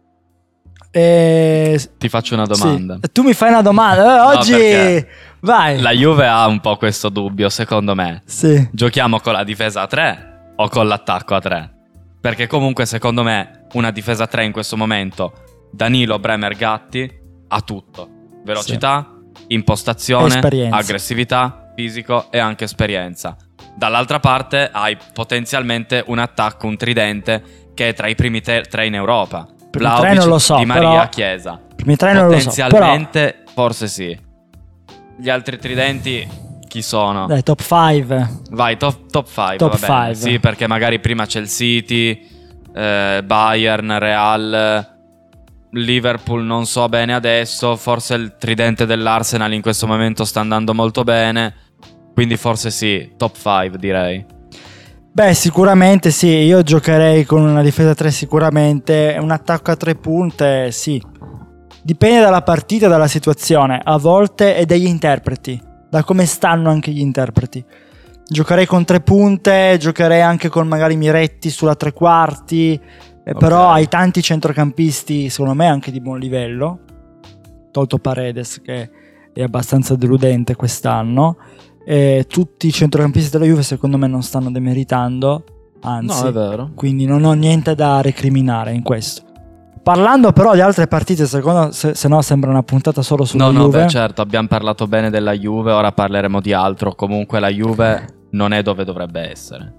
Eh, 0.93 1.81
Ti 1.99 2.09
faccio 2.09 2.35
una 2.35 2.45
sì. 2.53 2.61
domanda. 2.61 2.99
Tu 3.11 3.23
mi 3.23 3.35
fai 3.35 3.49
una 3.49 3.63
domanda. 3.63 4.33
Eh, 4.33 4.37
oggi 4.37 4.51
perché 4.53 5.09
vai. 5.41 5.81
La 5.81 5.91
Juve 5.91 6.29
ha 6.29 6.47
un 6.47 6.61
po' 6.61 6.77
questo 6.77 7.09
dubbio, 7.09 7.49
secondo 7.49 7.95
me. 7.95 8.23
Sì. 8.25 8.69
Giochiamo 8.71 9.19
con 9.19 9.33
la 9.33 9.43
difesa 9.43 9.81
a 9.81 9.87
3 9.89 10.53
o 10.57 10.69
con 10.69 10.87
l'attacco 10.87 11.35
a 11.35 11.41
3? 11.41 11.75
Perché 12.21 12.47
comunque, 12.47 12.87
secondo 12.87 13.25
me, 13.25 13.67
una 13.73 13.91
difesa 13.91 14.25
a 14.25 14.27
3 14.29 14.45
in 14.45 14.53
questo 14.53 14.77
momento, 14.77 15.33
Danilo, 15.73 16.21
Bremer, 16.21 16.55
Gatti, 16.55 17.11
ha 17.49 17.61
tutto. 17.63 18.09
Velocità, 18.45 19.22
impostazione, 19.49 20.35
Esperienza. 20.35 20.77
aggressività, 20.77 21.73
fisico 21.75 22.31
e 22.31 22.39
anche 22.39 22.65
esperienza. 22.65 23.37
Dall'altra 23.75 24.21
parte 24.21 24.69
hai 24.73 24.97
potenzialmente 25.13 26.03
un 26.07 26.19
attacco, 26.19 26.67
un 26.67 26.77
tridente 26.77 27.43
che 27.75 27.89
è 27.89 27.95
tra 27.95 28.07
i 28.09 28.15
primi 28.15 28.41
te- 28.41 28.63
tre 28.69 28.87
in 28.87 28.95
Europa. 28.95 29.47
Primi 29.71 29.91
tre 29.99 30.13
non 30.15 30.29
lo 30.29 30.39
so, 30.39 30.57
Di 30.57 30.67
Maria, 30.67 30.89
però- 30.91 31.09
Chiesa. 31.09 31.61
Primi 31.75 31.97
tre 31.97 32.13
non 32.13 32.29
lo 32.29 32.39
so. 32.39 32.51
Però, 32.51 32.69
Potenzialmente, 32.69 33.45
forse 33.55 33.87
sì. 33.89 34.19
Gli 35.17 35.29
altri 35.31 35.59
tridenti, 35.59 36.27
chi 36.69 36.83
sono? 36.83 37.27
dai, 37.27 37.43
top 37.43 37.61
5. 37.63 38.29
Vai, 38.51 38.77
top, 38.77 39.11
top 39.11 39.27
5. 39.27 39.57
Top 39.57 39.79
va 39.79 39.87
bene. 39.87 40.15
five. 40.15 40.31
Sì, 40.31 40.39
perché 40.39 40.67
magari 40.67 41.01
prima 41.01 41.25
c'è 41.27 41.41
il 41.41 41.49
City, 41.49 42.29
eh, 42.75 43.23
Bayern, 43.25 43.99
Real, 43.99 44.92
Liverpool 45.73 46.45
non 46.45 46.67
so 46.67 46.89
bene 46.89 47.15
adesso, 47.15 47.77
forse 47.77 48.15
il 48.15 48.37
tridente 48.39 48.85
dell'Arsenal 48.87 49.53
in 49.53 49.63
questo 49.63 49.87
momento 49.87 50.25
sta 50.25 50.41
andando 50.41 50.75
molto 50.75 51.03
bene, 51.03 51.55
quindi 52.13 52.37
forse 52.37 52.71
sì, 52.71 53.13
top 53.17 53.35
5 53.37 53.79
direi. 53.79 54.41
Beh, 55.15 55.35
sicuramente 55.35 56.11
sì. 56.11 56.29
Io 56.29 56.63
giocherei 56.63 57.27
con 57.27 57.43
una 57.43 57.61
difesa 57.61 57.91
a 57.91 57.95
3 57.95 58.11
sicuramente. 58.11 59.15
Un 59.21 59.31
attacco 59.31 59.71
a 59.71 59.77
3 59.77 59.97
punte, 59.97 60.73
sì. 60.73 61.03
Dipende 61.83 62.21
dalla 62.21 62.41
partita 62.41 62.89
dalla 62.89 63.09
situazione. 63.09 63.79
A 63.83 63.99
volte 63.99 64.57
e 64.57 64.65
dagli 64.65 64.87
interpreti. 64.87 65.61
Da 65.91 66.03
come 66.03 66.25
stanno 66.25 66.71
anche 66.71 66.93
gli 66.93 67.01
interpreti. 67.01 67.63
Giocherei 68.27 68.65
con 68.65 68.87
3 68.87 69.01
punte. 69.01 69.77
Giocherei 69.79 70.23
anche 70.23 70.49
con 70.49 70.67
magari 70.67 70.97
Miretti 70.97 71.51
sulla 71.51 71.75
tre 71.75 71.93
quarti. 71.93 72.81
Eh, 73.25 73.31
Ok. 73.33 73.39
Però 73.39 73.71
hai 73.71 73.89
tanti 73.89 74.23
centrocampisti, 74.23 75.29
secondo 75.29 75.55
me, 75.55 75.67
anche 75.69 75.91
di 75.91 76.01
buon 76.01 76.19
livello. 76.19 76.81
Tolto 77.71 77.99
Paredes, 77.99 78.61
che 78.63 78.91
è 79.33 79.43
abbastanza 79.43 79.95
deludente 79.97 80.55
quest'anno. 80.57 81.37
E 81.85 82.27
tutti 82.29 82.67
i 82.69 82.73
centrocampisti 82.73 83.31
della 83.31 83.45
Juve 83.45 83.63
secondo 83.63 83.97
me 83.97 84.07
non 84.07 84.23
stanno 84.23 84.53
demeritando, 84.53 85.45
anzi, 85.81 86.31
vero. 86.31 86.71
quindi 86.77 87.07
non 87.07 87.25
ho 87.25 87.33
niente 87.33 87.75
da 87.75 88.01
recriminare 88.01 88.73
in 88.73 88.83
questo. 88.83 89.23
Parlando 89.83 90.31
però 90.31 90.55
di 90.55 90.61
altre 90.61 90.87
partite, 90.87 91.27
secondo 91.27 91.73
se, 91.73 91.95
se 91.97 92.07
no 92.07 92.23
sembra 92.23 92.51
una 92.51 92.63
puntata 92.63 93.03
solo 93.03 93.25
sulla 93.25 93.47
No, 93.47 93.51
no, 93.51 93.65
Juve. 93.65 93.83
beh, 93.83 93.89
certo, 93.89 94.23
abbiamo 94.23 94.47
parlato 94.47 94.87
bene 94.87 95.11
della 95.11 95.33
Juve, 95.33 95.73
ora 95.73 95.91
parleremo 95.91 96.41
di 96.41 96.53
altro. 96.53 96.95
Comunque 96.95 97.41
la 97.41 97.49
Juve 97.49 98.27
non 98.31 98.53
è 98.53 98.63
dove 98.63 98.85
dovrebbe 98.85 99.29
essere. 99.29 99.75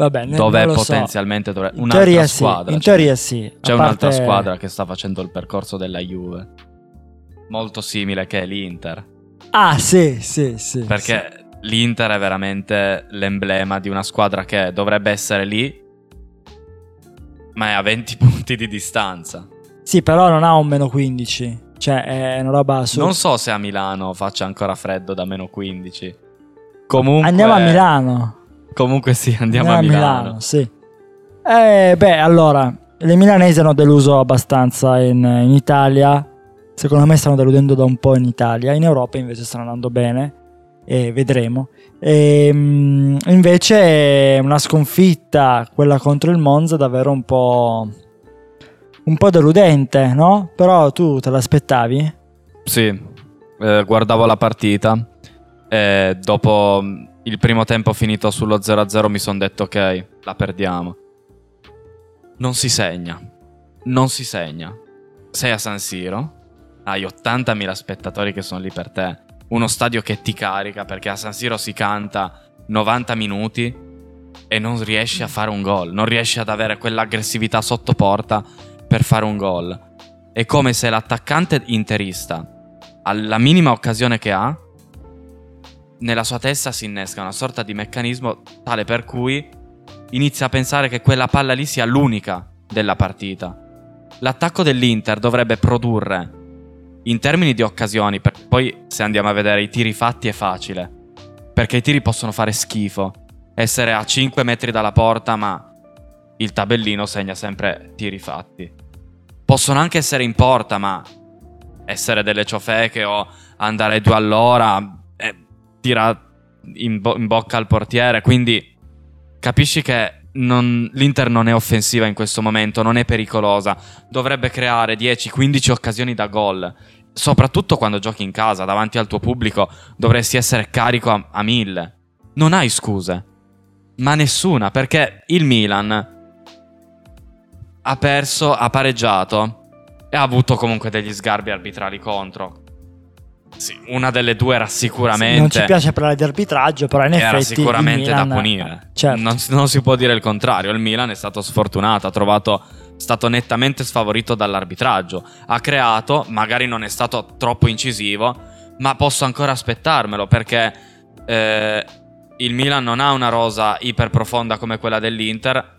Vabbè, 0.00 0.26
Dove 0.28 0.64
lo 0.64 0.72
so. 0.78 0.78
potenzialmente 0.92 1.52
dovrebbe... 1.52 1.76
In 1.76 1.82
Un'altra 1.82 2.04
teoria 2.04 2.26
sì, 2.26 2.34
squadra. 2.36 2.72
in 2.72 2.80
cioè. 2.80 2.94
teoria 2.94 3.14
sì. 3.16 3.52
C'è 3.60 3.72
A 3.72 3.74
un'altra 3.74 4.08
parte- 4.08 4.22
squadra 4.22 4.56
che 4.56 4.68
sta 4.68 4.86
facendo 4.86 5.20
il 5.20 5.30
percorso 5.30 5.76
della 5.76 5.98
Juve. 5.98 6.48
Molto 7.50 7.80
simile 7.82 8.26
che 8.26 8.40
è 8.40 8.46
l'Inter. 8.46 9.04
Ah, 9.50 9.76
sì, 9.78 10.18
sì, 10.20 10.54
sì. 10.56 10.80
Perché 10.84 11.44
l'Inter 11.62 12.12
è 12.12 12.18
veramente 12.18 13.06
l'emblema 13.10 13.78
di 13.78 13.88
una 13.90 14.02
squadra 14.02 14.44
che 14.44 14.72
dovrebbe 14.72 15.10
essere 15.10 15.44
lì, 15.44 15.78
ma 17.54 17.68
è 17.68 17.72
a 17.72 17.82
20 17.82 18.16
punti 18.18 18.56
di 18.56 18.68
distanza. 18.68 19.46
Sì. 19.50 19.58
Sì, 19.82 20.02
però 20.02 20.28
non 20.30 20.44
ha 20.44 20.54
un 20.54 20.66
meno 20.68 20.88
15. 20.88 21.68
Cioè, 21.76 22.04
è 22.36 22.40
una 22.40 22.50
roba 22.50 22.78
assurda. 22.78 23.04
Non 23.04 23.14
so 23.14 23.36
se 23.36 23.50
a 23.50 23.58
Milano 23.58 24.12
faccia 24.14 24.44
ancora 24.44 24.74
freddo 24.74 25.12
da 25.14 25.24
meno 25.24 25.48
15. 25.48 26.16
Comunque, 26.86 27.28
Andiamo 27.28 27.54
a 27.54 27.58
Milano. 27.58 28.38
Comunque 28.72 29.14
sì, 29.14 29.36
andiamo, 29.38 29.72
a 29.72 29.80
Milano. 29.80 30.40
sì. 30.40 30.58
Eh, 31.42 31.94
beh, 31.96 32.18
allora, 32.18 32.74
le 32.98 33.16
milanesi 33.16 33.60
hanno 33.60 33.74
deluso 33.74 34.18
abbastanza 34.18 35.00
in, 35.00 35.22
in 35.24 35.50
Italia. 35.50 36.26
Secondo 36.74 37.06
me 37.06 37.16
stanno 37.16 37.36
deludendo 37.36 37.74
da 37.74 37.84
un 37.84 37.96
po' 37.96 38.16
in 38.16 38.24
Italia. 38.24 38.72
In 38.72 38.84
Europa 38.84 39.18
invece 39.18 39.44
stanno 39.44 39.64
andando 39.64 39.90
bene. 39.90 40.34
E 40.84 41.12
vedremo. 41.12 41.68
Ehm, 42.00 43.18
invece 43.26 44.38
una 44.42 44.58
sconfitta, 44.58 45.68
quella 45.74 45.98
contro 45.98 46.30
il 46.30 46.38
Monza, 46.38 46.76
davvero 46.76 47.10
un 47.10 47.22
po'... 47.22 47.88
Un 49.02 49.16
po' 49.16 49.30
deludente, 49.30 50.12
no? 50.14 50.50
Però 50.54 50.90
tu 50.92 51.18
te 51.20 51.30
l'aspettavi? 51.30 52.14
Sì, 52.64 52.86
eh, 53.60 53.84
guardavo 53.84 54.26
la 54.26 54.36
partita 54.36 55.08
e 55.68 56.16
dopo 56.20 56.82
il 57.30 57.38
primo 57.38 57.64
tempo 57.64 57.92
finito 57.92 58.32
sullo 58.32 58.58
0-0 58.58 59.06
mi 59.06 59.20
sono 59.20 59.38
detto 59.38 59.62
ok, 59.62 60.06
la 60.24 60.34
perdiamo. 60.34 60.96
Non 62.38 62.54
si 62.54 62.68
segna, 62.68 63.20
non 63.84 64.08
si 64.08 64.24
segna. 64.24 64.76
Sei 65.30 65.52
a 65.52 65.58
San 65.58 65.78
Siro, 65.78 66.34
hai 66.82 67.04
80.000 67.04 67.70
spettatori 67.70 68.32
che 68.32 68.42
sono 68.42 68.60
lì 68.60 68.72
per 68.72 68.90
te, 68.90 69.16
uno 69.50 69.68
stadio 69.68 70.00
che 70.00 70.22
ti 70.22 70.32
carica 70.32 70.84
perché 70.84 71.08
a 71.08 71.14
San 71.14 71.32
Siro 71.32 71.56
si 71.56 71.72
canta 71.72 72.50
90 72.66 73.14
minuti 73.14 73.76
e 74.48 74.58
non 74.58 74.82
riesci 74.82 75.22
a 75.22 75.28
fare 75.28 75.50
un 75.50 75.62
gol, 75.62 75.92
non 75.92 76.06
riesci 76.06 76.40
ad 76.40 76.48
avere 76.48 76.78
quell'aggressività 76.78 77.62
sotto 77.62 77.92
porta 77.92 78.42
per 78.88 79.04
fare 79.04 79.24
un 79.24 79.36
gol. 79.36 79.88
È 80.32 80.44
come 80.46 80.72
se 80.72 80.90
l'attaccante 80.90 81.62
interista, 81.66 82.44
alla 83.04 83.38
minima 83.38 83.70
occasione 83.70 84.18
che 84.18 84.32
ha, 84.32 84.56
nella 86.00 86.24
sua 86.24 86.38
testa 86.38 86.72
si 86.72 86.84
innesca 86.84 87.20
una 87.20 87.32
sorta 87.32 87.62
di 87.62 87.74
meccanismo 87.74 88.42
tale 88.62 88.84
per 88.84 89.04
cui 89.04 89.48
inizia 90.10 90.46
a 90.46 90.48
pensare 90.48 90.88
che 90.88 91.00
quella 91.00 91.26
palla 91.26 91.52
lì 91.52 91.66
sia 91.66 91.84
l'unica 91.84 92.48
della 92.66 92.96
partita. 92.96 93.58
L'attacco 94.20 94.62
dell'Inter 94.62 95.18
dovrebbe 95.18 95.56
produrre, 95.56 96.38
in 97.04 97.18
termini 97.18 97.54
di 97.54 97.62
occasioni, 97.62 98.20
per- 98.20 98.46
poi 98.48 98.84
se 98.88 99.02
andiamo 99.02 99.28
a 99.28 99.32
vedere 99.32 99.62
i 99.62 99.68
tiri 99.68 99.92
fatti 99.92 100.28
è 100.28 100.32
facile, 100.32 100.90
perché 101.52 101.78
i 101.78 101.82
tiri 101.82 102.02
possono 102.02 102.32
fare 102.32 102.52
schifo, 102.52 103.12
essere 103.54 103.92
a 103.92 104.04
5 104.04 104.42
metri 104.42 104.70
dalla 104.70 104.92
porta, 104.92 105.36
ma 105.36 105.72
il 106.36 106.52
tabellino 106.52 107.06
segna 107.06 107.34
sempre 107.34 107.92
tiri 107.96 108.18
fatti. 108.18 108.70
Possono 109.44 109.78
anche 109.78 109.98
essere 109.98 110.22
in 110.22 110.34
porta, 110.34 110.78
ma 110.78 111.02
essere 111.84 112.22
delle 112.22 112.44
ciofeche 112.44 113.04
o 113.04 113.26
andare 113.56 114.00
due 114.00 114.14
all'ora 114.14 114.99
tira 115.80 116.28
in, 116.74 117.00
bo- 117.00 117.16
in 117.16 117.26
bocca 117.26 117.56
al 117.56 117.66
portiere. 117.66 118.20
Quindi 118.20 118.76
capisci 119.38 119.82
che 119.82 120.14
non- 120.32 120.88
l'Inter 120.92 121.28
non 121.28 121.48
è 121.48 121.54
offensiva 121.54 122.06
in 122.06 122.14
questo 122.14 122.42
momento, 122.42 122.82
non 122.82 122.96
è 122.96 123.04
pericolosa. 123.04 123.76
Dovrebbe 124.08 124.50
creare 124.50 124.96
10-15 124.96 125.70
occasioni 125.70 126.14
da 126.14 126.26
gol. 126.28 126.72
Soprattutto 127.12 127.76
quando 127.76 127.98
giochi 127.98 128.22
in 128.22 128.30
casa, 128.30 128.64
davanti 128.64 128.98
al 128.98 129.06
tuo 129.06 129.18
pubblico, 129.18 129.68
dovresti 129.96 130.36
essere 130.36 130.68
carico 130.70 131.10
a, 131.10 131.28
a 131.32 131.42
mille. 131.42 131.98
Non 132.34 132.52
hai 132.52 132.68
scuse. 132.68 133.24
Ma 133.96 134.14
nessuna, 134.14 134.70
perché 134.70 135.24
il 135.26 135.44
Milan 135.44 136.18
ha 137.82 137.96
perso, 137.96 138.54
ha 138.54 138.70
pareggiato 138.70 139.56
e 140.08 140.16
ha 140.16 140.22
avuto 140.22 140.54
comunque 140.54 140.90
degli 140.90 141.12
sgarbi 141.12 141.50
arbitrali 141.50 141.98
contro. 141.98 142.62
Sì, 143.70 143.80
una 143.92 144.10
delle 144.10 144.34
due 144.36 144.54
era 144.56 144.66
sicuramente 144.66 145.38
Non 145.38 145.50
ci 145.50 145.62
piace 145.64 145.92
parlare 145.92 146.16
di 146.16 146.24
arbitraggio, 146.24 146.86
però 146.88 147.04
in 147.06 147.14
era 147.14 147.38
effetti. 147.38 147.54
sicuramente 147.56 148.00
il 148.00 148.06
Milan- 148.14 148.28
da 148.28 148.34
punire. 148.34 148.90
Certo. 148.94 149.20
Non, 149.20 149.38
si- 149.38 149.52
non 149.54 149.68
si 149.68 149.80
può 149.80 149.94
dire 149.96 150.12
il 150.12 150.20
contrario. 150.20 150.70
Il 150.72 150.78
Milan 150.78 151.10
è 151.10 151.14
stato 151.14 151.40
sfortunato, 151.40 152.06
ha 152.06 152.10
trovato. 152.10 152.62
È 152.96 153.00
stato 153.00 153.28
nettamente 153.28 153.84
sfavorito 153.84 154.34
dall'arbitraggio. 154.34 155.24
Ha 155.46 155.60
creato, 155.60 156.24
magari 156.28 156.66
non 156.66 156.82
è 156.84 156.88
stato 156.88 157.34
troppo 157.38 157.68
incisivo, 157.68 158.34
ma 158.78 158.94
posso 158.94 159.24
ancora 159.24 159.52
aspettarmelo 159.52 160.26
perché 160.26 160.72
eh, 161.26 161.84
il 162.38 162.54
Milan 162.54 162.82
non 162.84 163.00
ha 163.00 163.12
una 163.12 163.28
rosa 163.28 163.76
iper 163.80 164.10
profonda 164.10 164.58
come 164.58 164.78
quella 164.78 164.98
dell'Inter. 164.98 165.78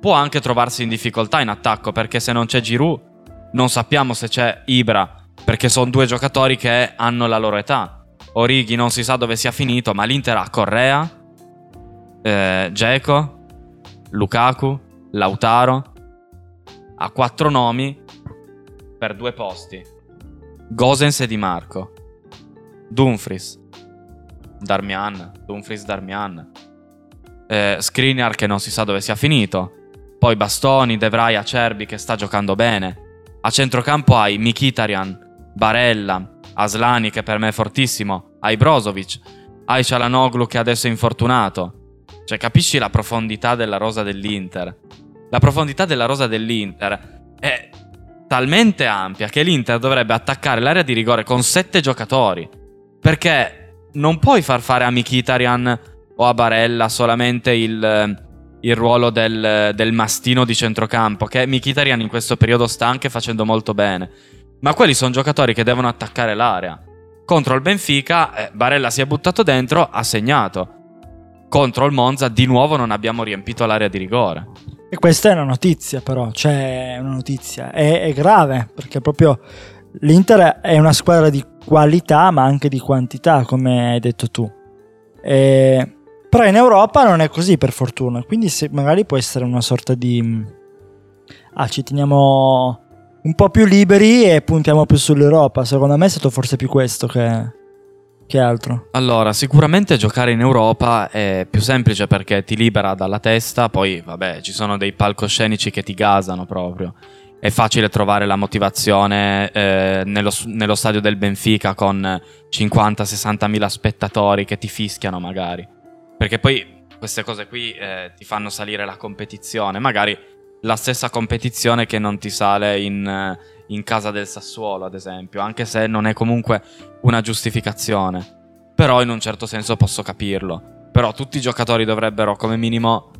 Può 0.00 0.12
anche 0.12 0.40
trovarsi 0.40 0.82
in 0.82 0.88
difficoltà 0.88 1.40
in 1.40 1.48
attacco 1.48 1.92
perché 1.92 2.20
se 2.20 2.32
non 2.32 2.46
c'è 2.46 2.60
Giroud, 2.60 3.00
non 3.52 3.68
sappiamo 3.68 4.12
se 4.14 4.28
c'è 4.28 4.62
Ibra 4.66 5.21
perché 5.44 5.68
sono 5.68 5.90
due 5.90 6.06
giocatori 6.06 6.56
che 6.56 6.92
hanno 6.96 7.26
la 7.26 7.38
loro 7.38 7.56
età. 7.56 8.04
Orighi 8.34 8.76
non 8.76 8.90
si 8.90 9.04
sa 9.04 9.16
dove 9.16 9.36
sia 9.36 9.50
finito, 9.50 9.92
ma 9.92 10.04
l'Inter 10.04 10.36
ha 10.36 10.48
Correa, 10.48 11.08
eh, 12.22 12.72
Lukaku, 14.10 14.80
Lautaro. 15.12 15.84
Ha 16.96 17.10
quattro 17.10 17.50
nomi 17.50 18.00
per 18.98 19.16
due 19.16 19.32
posti. 19.32 19.82
Gosens 20.70 21.20
e 21.20 21.26
Di 21.26 21.36
Marco. 21.36 21.92
Dumfries. 22.88 23.58
Darmian. 24.60 25.32
Dumfries 25.44 25.84
Darmian. 25.84 26.50
Eh, 27.48 27.76
Skriniar 27.80 28.34
che 28.36 28.46
non 28.46 28.60
si 28.60 28.70
sa 28.70 28.84
dove 28.84 29.00
sia 29.00 29.16
finito. 29.16 29.72
Poi 30.18 30.36
Bastoni, 30.36 30.96
De 30.96 31.08
Vrij, 31.08 31.34
Acerbi 31.34 31.84
che 31.84 31.98
sta 31.98 32.14
giocando 32.14 32.54
bene. 32.54 33.00
A 33.40 33.50
centrocampo 33.50 34.16
hai 34.16 34.38
Mikitarian, 34.38 35.21
Barella, 35.54 36.38
Aslani 36.54 37.10
che 37.10 37.22
per 37.22 37.38
me 37.38 37.48
è 37.48 37.52
fortissimo, 37.52 38.36
hai 38.40 38.56
Brozovic, 38.56 39.18
hai 39.66 39.84
Cialanoglu 39.84 40.46
che 40.46 40.58
adesso 40.58 40.86
è 40.86 40.90
infortunato. 40.90 41.76
Cioè 42.24 42.38
capisci 42.38 42.78
la 42.78 42.90
profondità 42.90 43.54
della 43.54 43.76
rosa 43.76 44.02
dell'Inter? 44.02 44.76
La 45.30 45.38
profondità 45.38 45.84
della 45.84 46.06
rosa 46.06 46.26
dell'Inter 46.26 47.34
è 47.38 47.70
talmente 48.28 48.86
ampia 48.86 49.28
che 49.28 49.42
l'Inter 49.42 49.78
dovrebbe 49.78 50.14
attaccare 50.14 50.60
l'area 50.60 50.82
di 50.82 50.92
rigore 50.92 51.24
con 51.24 51.42
sette 51.42 51.80
giocatori. 51.80 52.48
Perché 53.00 53.62
non 53.94 54.18
puoi 54.18 54.42
far 54.42 54.60
fare 54.60 54.84
a 54.84 54.90
Mikitarian 54.90 55.80
o 56.16 56.26
a 56.26 56.34
Barella 56.34 56.88
solamente 56.88 57.52
il, 57.52 58.24
il 58.60 58.76
ruolo 58.76 59.10
del, 59.10 59.72
del, 59.74 59.92
mastino 59.92 60.44
di 60.44 60.54
centrocampo, 60.54 61.26
che 61.26 61.46
Mikitarian 61.46 62.00
in 62.00 62.08
questo 62.08 62.36
periodo 62.36 62.66
sta 62.66 62.86
anche 62.86 63.10
facendo 63.10 63.44
molto 63.44 63.74
bene. 63.74 64.10
Ma 64.62 64.74
quelli 64.74 64.94
sono 64.94 65.10
giocatori 65.10 65.54
che 65.54 65.64
devono 65.64 65.88
attaccare 65.88 66.34
l'area. 66.34 66.80
Contro 67.24 67.54
il 67.54 67.60
Benfica, 67.60 68.34
eh, 68.34 68.50
Barella 68.52 68.90
si 68.90 69.00
è 69.00 69.06
buttato 69.06 69.42
dentro, 69.42 69.88
ha 69.90 70.02
segnato. 70.02 70.80
Contro 71.48 71.86
il 71.86 71.92
Monza, 71.92 72.28
di 72.28 72.46
nuovo 72.46 72.76
non 72.76 72.90
abbiamo 72.90 73.22
riempito 73.22 73.66
l'area 73.66 73.88
di 73.88 73.98
rigore. 73.98 74.48
E 74.88 74.96
questa 74.96 75.30
è 75.30 75.32
una 75.32 75.44
notizia, 75.44 76.00
però, 76.00 76.30
cioè, 76.30 76.96
una 77.00 77.12
notizia. 77.12 77.70
È, 77.70 78.02
è 78.02 78.12
grave, 78.12 78.68
perché 78.74 79.00
proprio 79.00 79.40
l'Inter 80.00 80.60
è 80.60 80.78
una 80.78 80.92
squadra 80.92 81.28
di 81.28 81.44
qualità, 81.64 82.30
ma 82.30 82.42
anche 82.42 82.68
di 82.68 82.78
quantità, 82.78 83.44
come 83.44 83.92
hai 83.92 84.00
detto 84.00 84.28
tu. 84.28 84.50
E 85.22 85.96
però 86.32 86.46
in 86.46 86.56
Europa 86.56 87.04
non 87.04 87.20
è 87.20 87.28
così 87.28 87.58
per 87.58 87.72
fortuna, 87.72 88.22
quindi 88.22 88.50
magari 88.70 89.04
può 89.04 89.18
essere 89.18 89.44
una 89.44 89.60
sorta 89.60 89.94
di... 89.94 90.22
Mm, 90.22 90.44
ah, 91.56 91.68
ci 91.68 91.82
teniamo 91.82 92.81
un 93.22 93.34
po' 93.34 93.50
più 93.50 93.64
liberi 93.66 94.24
e 94.24 94.42
puntiamo 94.42 94.86
più 94.86 94.96
sull'Europa. 94.96 95.64
Secondo 95.64 95.96
me 95.96 96.06
è 96.06 96.08
stato 96.08 96.30
forse 96.30 96.56
più 96.56 96.68
questo 96.68 97.06
che, 97.06 97.52
che 98.26 98.38
altro. 98.38 98.88
Allora, 98.92 99.32
sicuramente 99.32 99.96
giocare 99.96 100.32
in 100.32 100.40
Europa 100.40 101.10
è 101.10 101.46
più 101.48 101.60
semplice 101.60 102.06
perché 102.06 102.42
ti 102.44 102.56
libera 102.56 102.94
dalla 102.94 103.20
testa, 103.20 103.68
poi 103.68 104.02
vabbè, 104.04 104.40
ci 104.40 104.52
sono 104.52 104.76
dei 104.76 104.92
palcoscenici 104.92 105.70
che 105.70 105.82
ti 105.82 105.94
gasano 105.94 106.46
proprio. 106.46 106.94
È 107.38 107.50
facile 107.50 107.88
trovare 107.88 108.24
la 108.24 108.36
motivazione 108.36 109.50
eh, 109.50 110.02
nello, 110.04 110.30
nello 110.46 110.76
stadio 110.76 111.00
del 111.00 111.16
Benfica 111.16 111.74
con 111.74 112.20
50-60 112.50 113.48
mila 113.48 113.68
spettatori 113.68 114.44
che 114.44 114.58
ti 114.58 114.68
fischiano 114.68 115.18
magari. 115.18 115.66
Perché 116.16 116.38
poi 116.38 116.80
queste 116.98 117.24
cose 117.24 117.48
qui 117.48 117.72
eh, 117.72 118.12
ti 118.16 118.24
fanno 118.24 118.48
salire 118.48 118.84
la 118.84 118.96
competizione, 118.96 119.80
magari 119.80 120.16
la 120.62 120.76
stessa 120.76 121.10
competizione 121.10 121.86
che 121.86 121.98
non 121.98 122.18
ti 122.18 122.30
sale 122.30 122.80
in, 122.80 123.06
eh, 123.06 123.38
in 123.68 123.82
casa 123.82 124.10
del 124.10 124.26
Sassuolo, 124.26 124.84
ad 124.84 124.94
esempio, 124.94 125.40
anche 125.40 125.64
se 125.64 125.86
non 125.86 126.06
è 126.06 126.12
comunque 126.12 126.62
una 127.02 127.20
giustificazione. 127.20 128.40
Però 128.74 129.02
in 129.02 129.08
un 129.08 129.20
certo 129.20 129.46
senso 129.46 129.76
posso 129.76 130.02
capirlo. 130.02 130.88
Però 130.92 131.12
tutti 131.12 131.38
i 131.38 131.40
giocatori 131.40 131.84
dovrebbero 131.84 132.36
come 132.36 132.56
minimo 132.56 133.10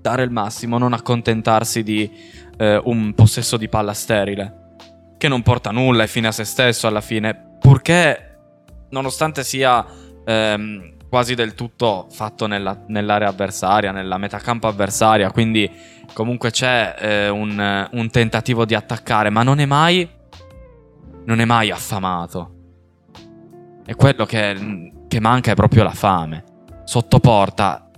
dare 0.00 0.24
il 0.24 0.30
massimo, 0.30 0.78
non 0.78 0.92
accontentarsi 0.92 1.82
di 1.82 2.10
eh, 2.58 2.80
un 2.84 3.14
possesso 3.14 3.56
di 3.56 3.68
palla 3.68 3.92
sterile, 3.92 4.74
che 5.16 5.28
non 5.28 5.42
porta 5.42 5.70
nulla, 5.70 6.02
è 6.02 6.08
fine 6.08 6.28
a 6.28 6.32
se 6.32 6.44
stesso 6.44 6.86
alla 6.86 7.00
fine, 7.00 7.56
purché 7.60 8.38
nonostante 8.90 9.44
sia 9.44 9.84
ehm, 10.24 10.94
quasi 11.12 11.34
del 11.34 11.52
tutto 11.52 12.06
fatto 12.08 12.46
nella, 12.46 12.84
nell'area 12.86 13.28
avversaria, 13.28 13.92
nella 13.92 14.16
metacampo 14.16 14.66
avversaria, 14.66 15.30
quindi 15.30 15.70
comunque 16.14 16.50
c'è 16.50 16.94
eh, 16.98 17.28
un, 17.28 17.86
un, 17.92 18.10
tentativo 18.10 18.64
di 18.64 18.74
attaccare, 18.74 19.28
ma 19.28 19.42
non 19.42 19.58
è 19.58 19.66
mai, 19.66 20.08
non 21.26 21.38
è 21.38 21.44
mai 21.44 21.70
affamato. 21.70 22.54
E 23.84 23.94
quello 23.94 24.24
che, 24.24 24.90
che 25.06 25.20
manca 25.20 25.50
è 25.50 25.54
proprio 25.54 25.82
la 25.82 25.90
fame. 25.90 26.44
Sotto 26.84 27.20
porta, 27.20 27.90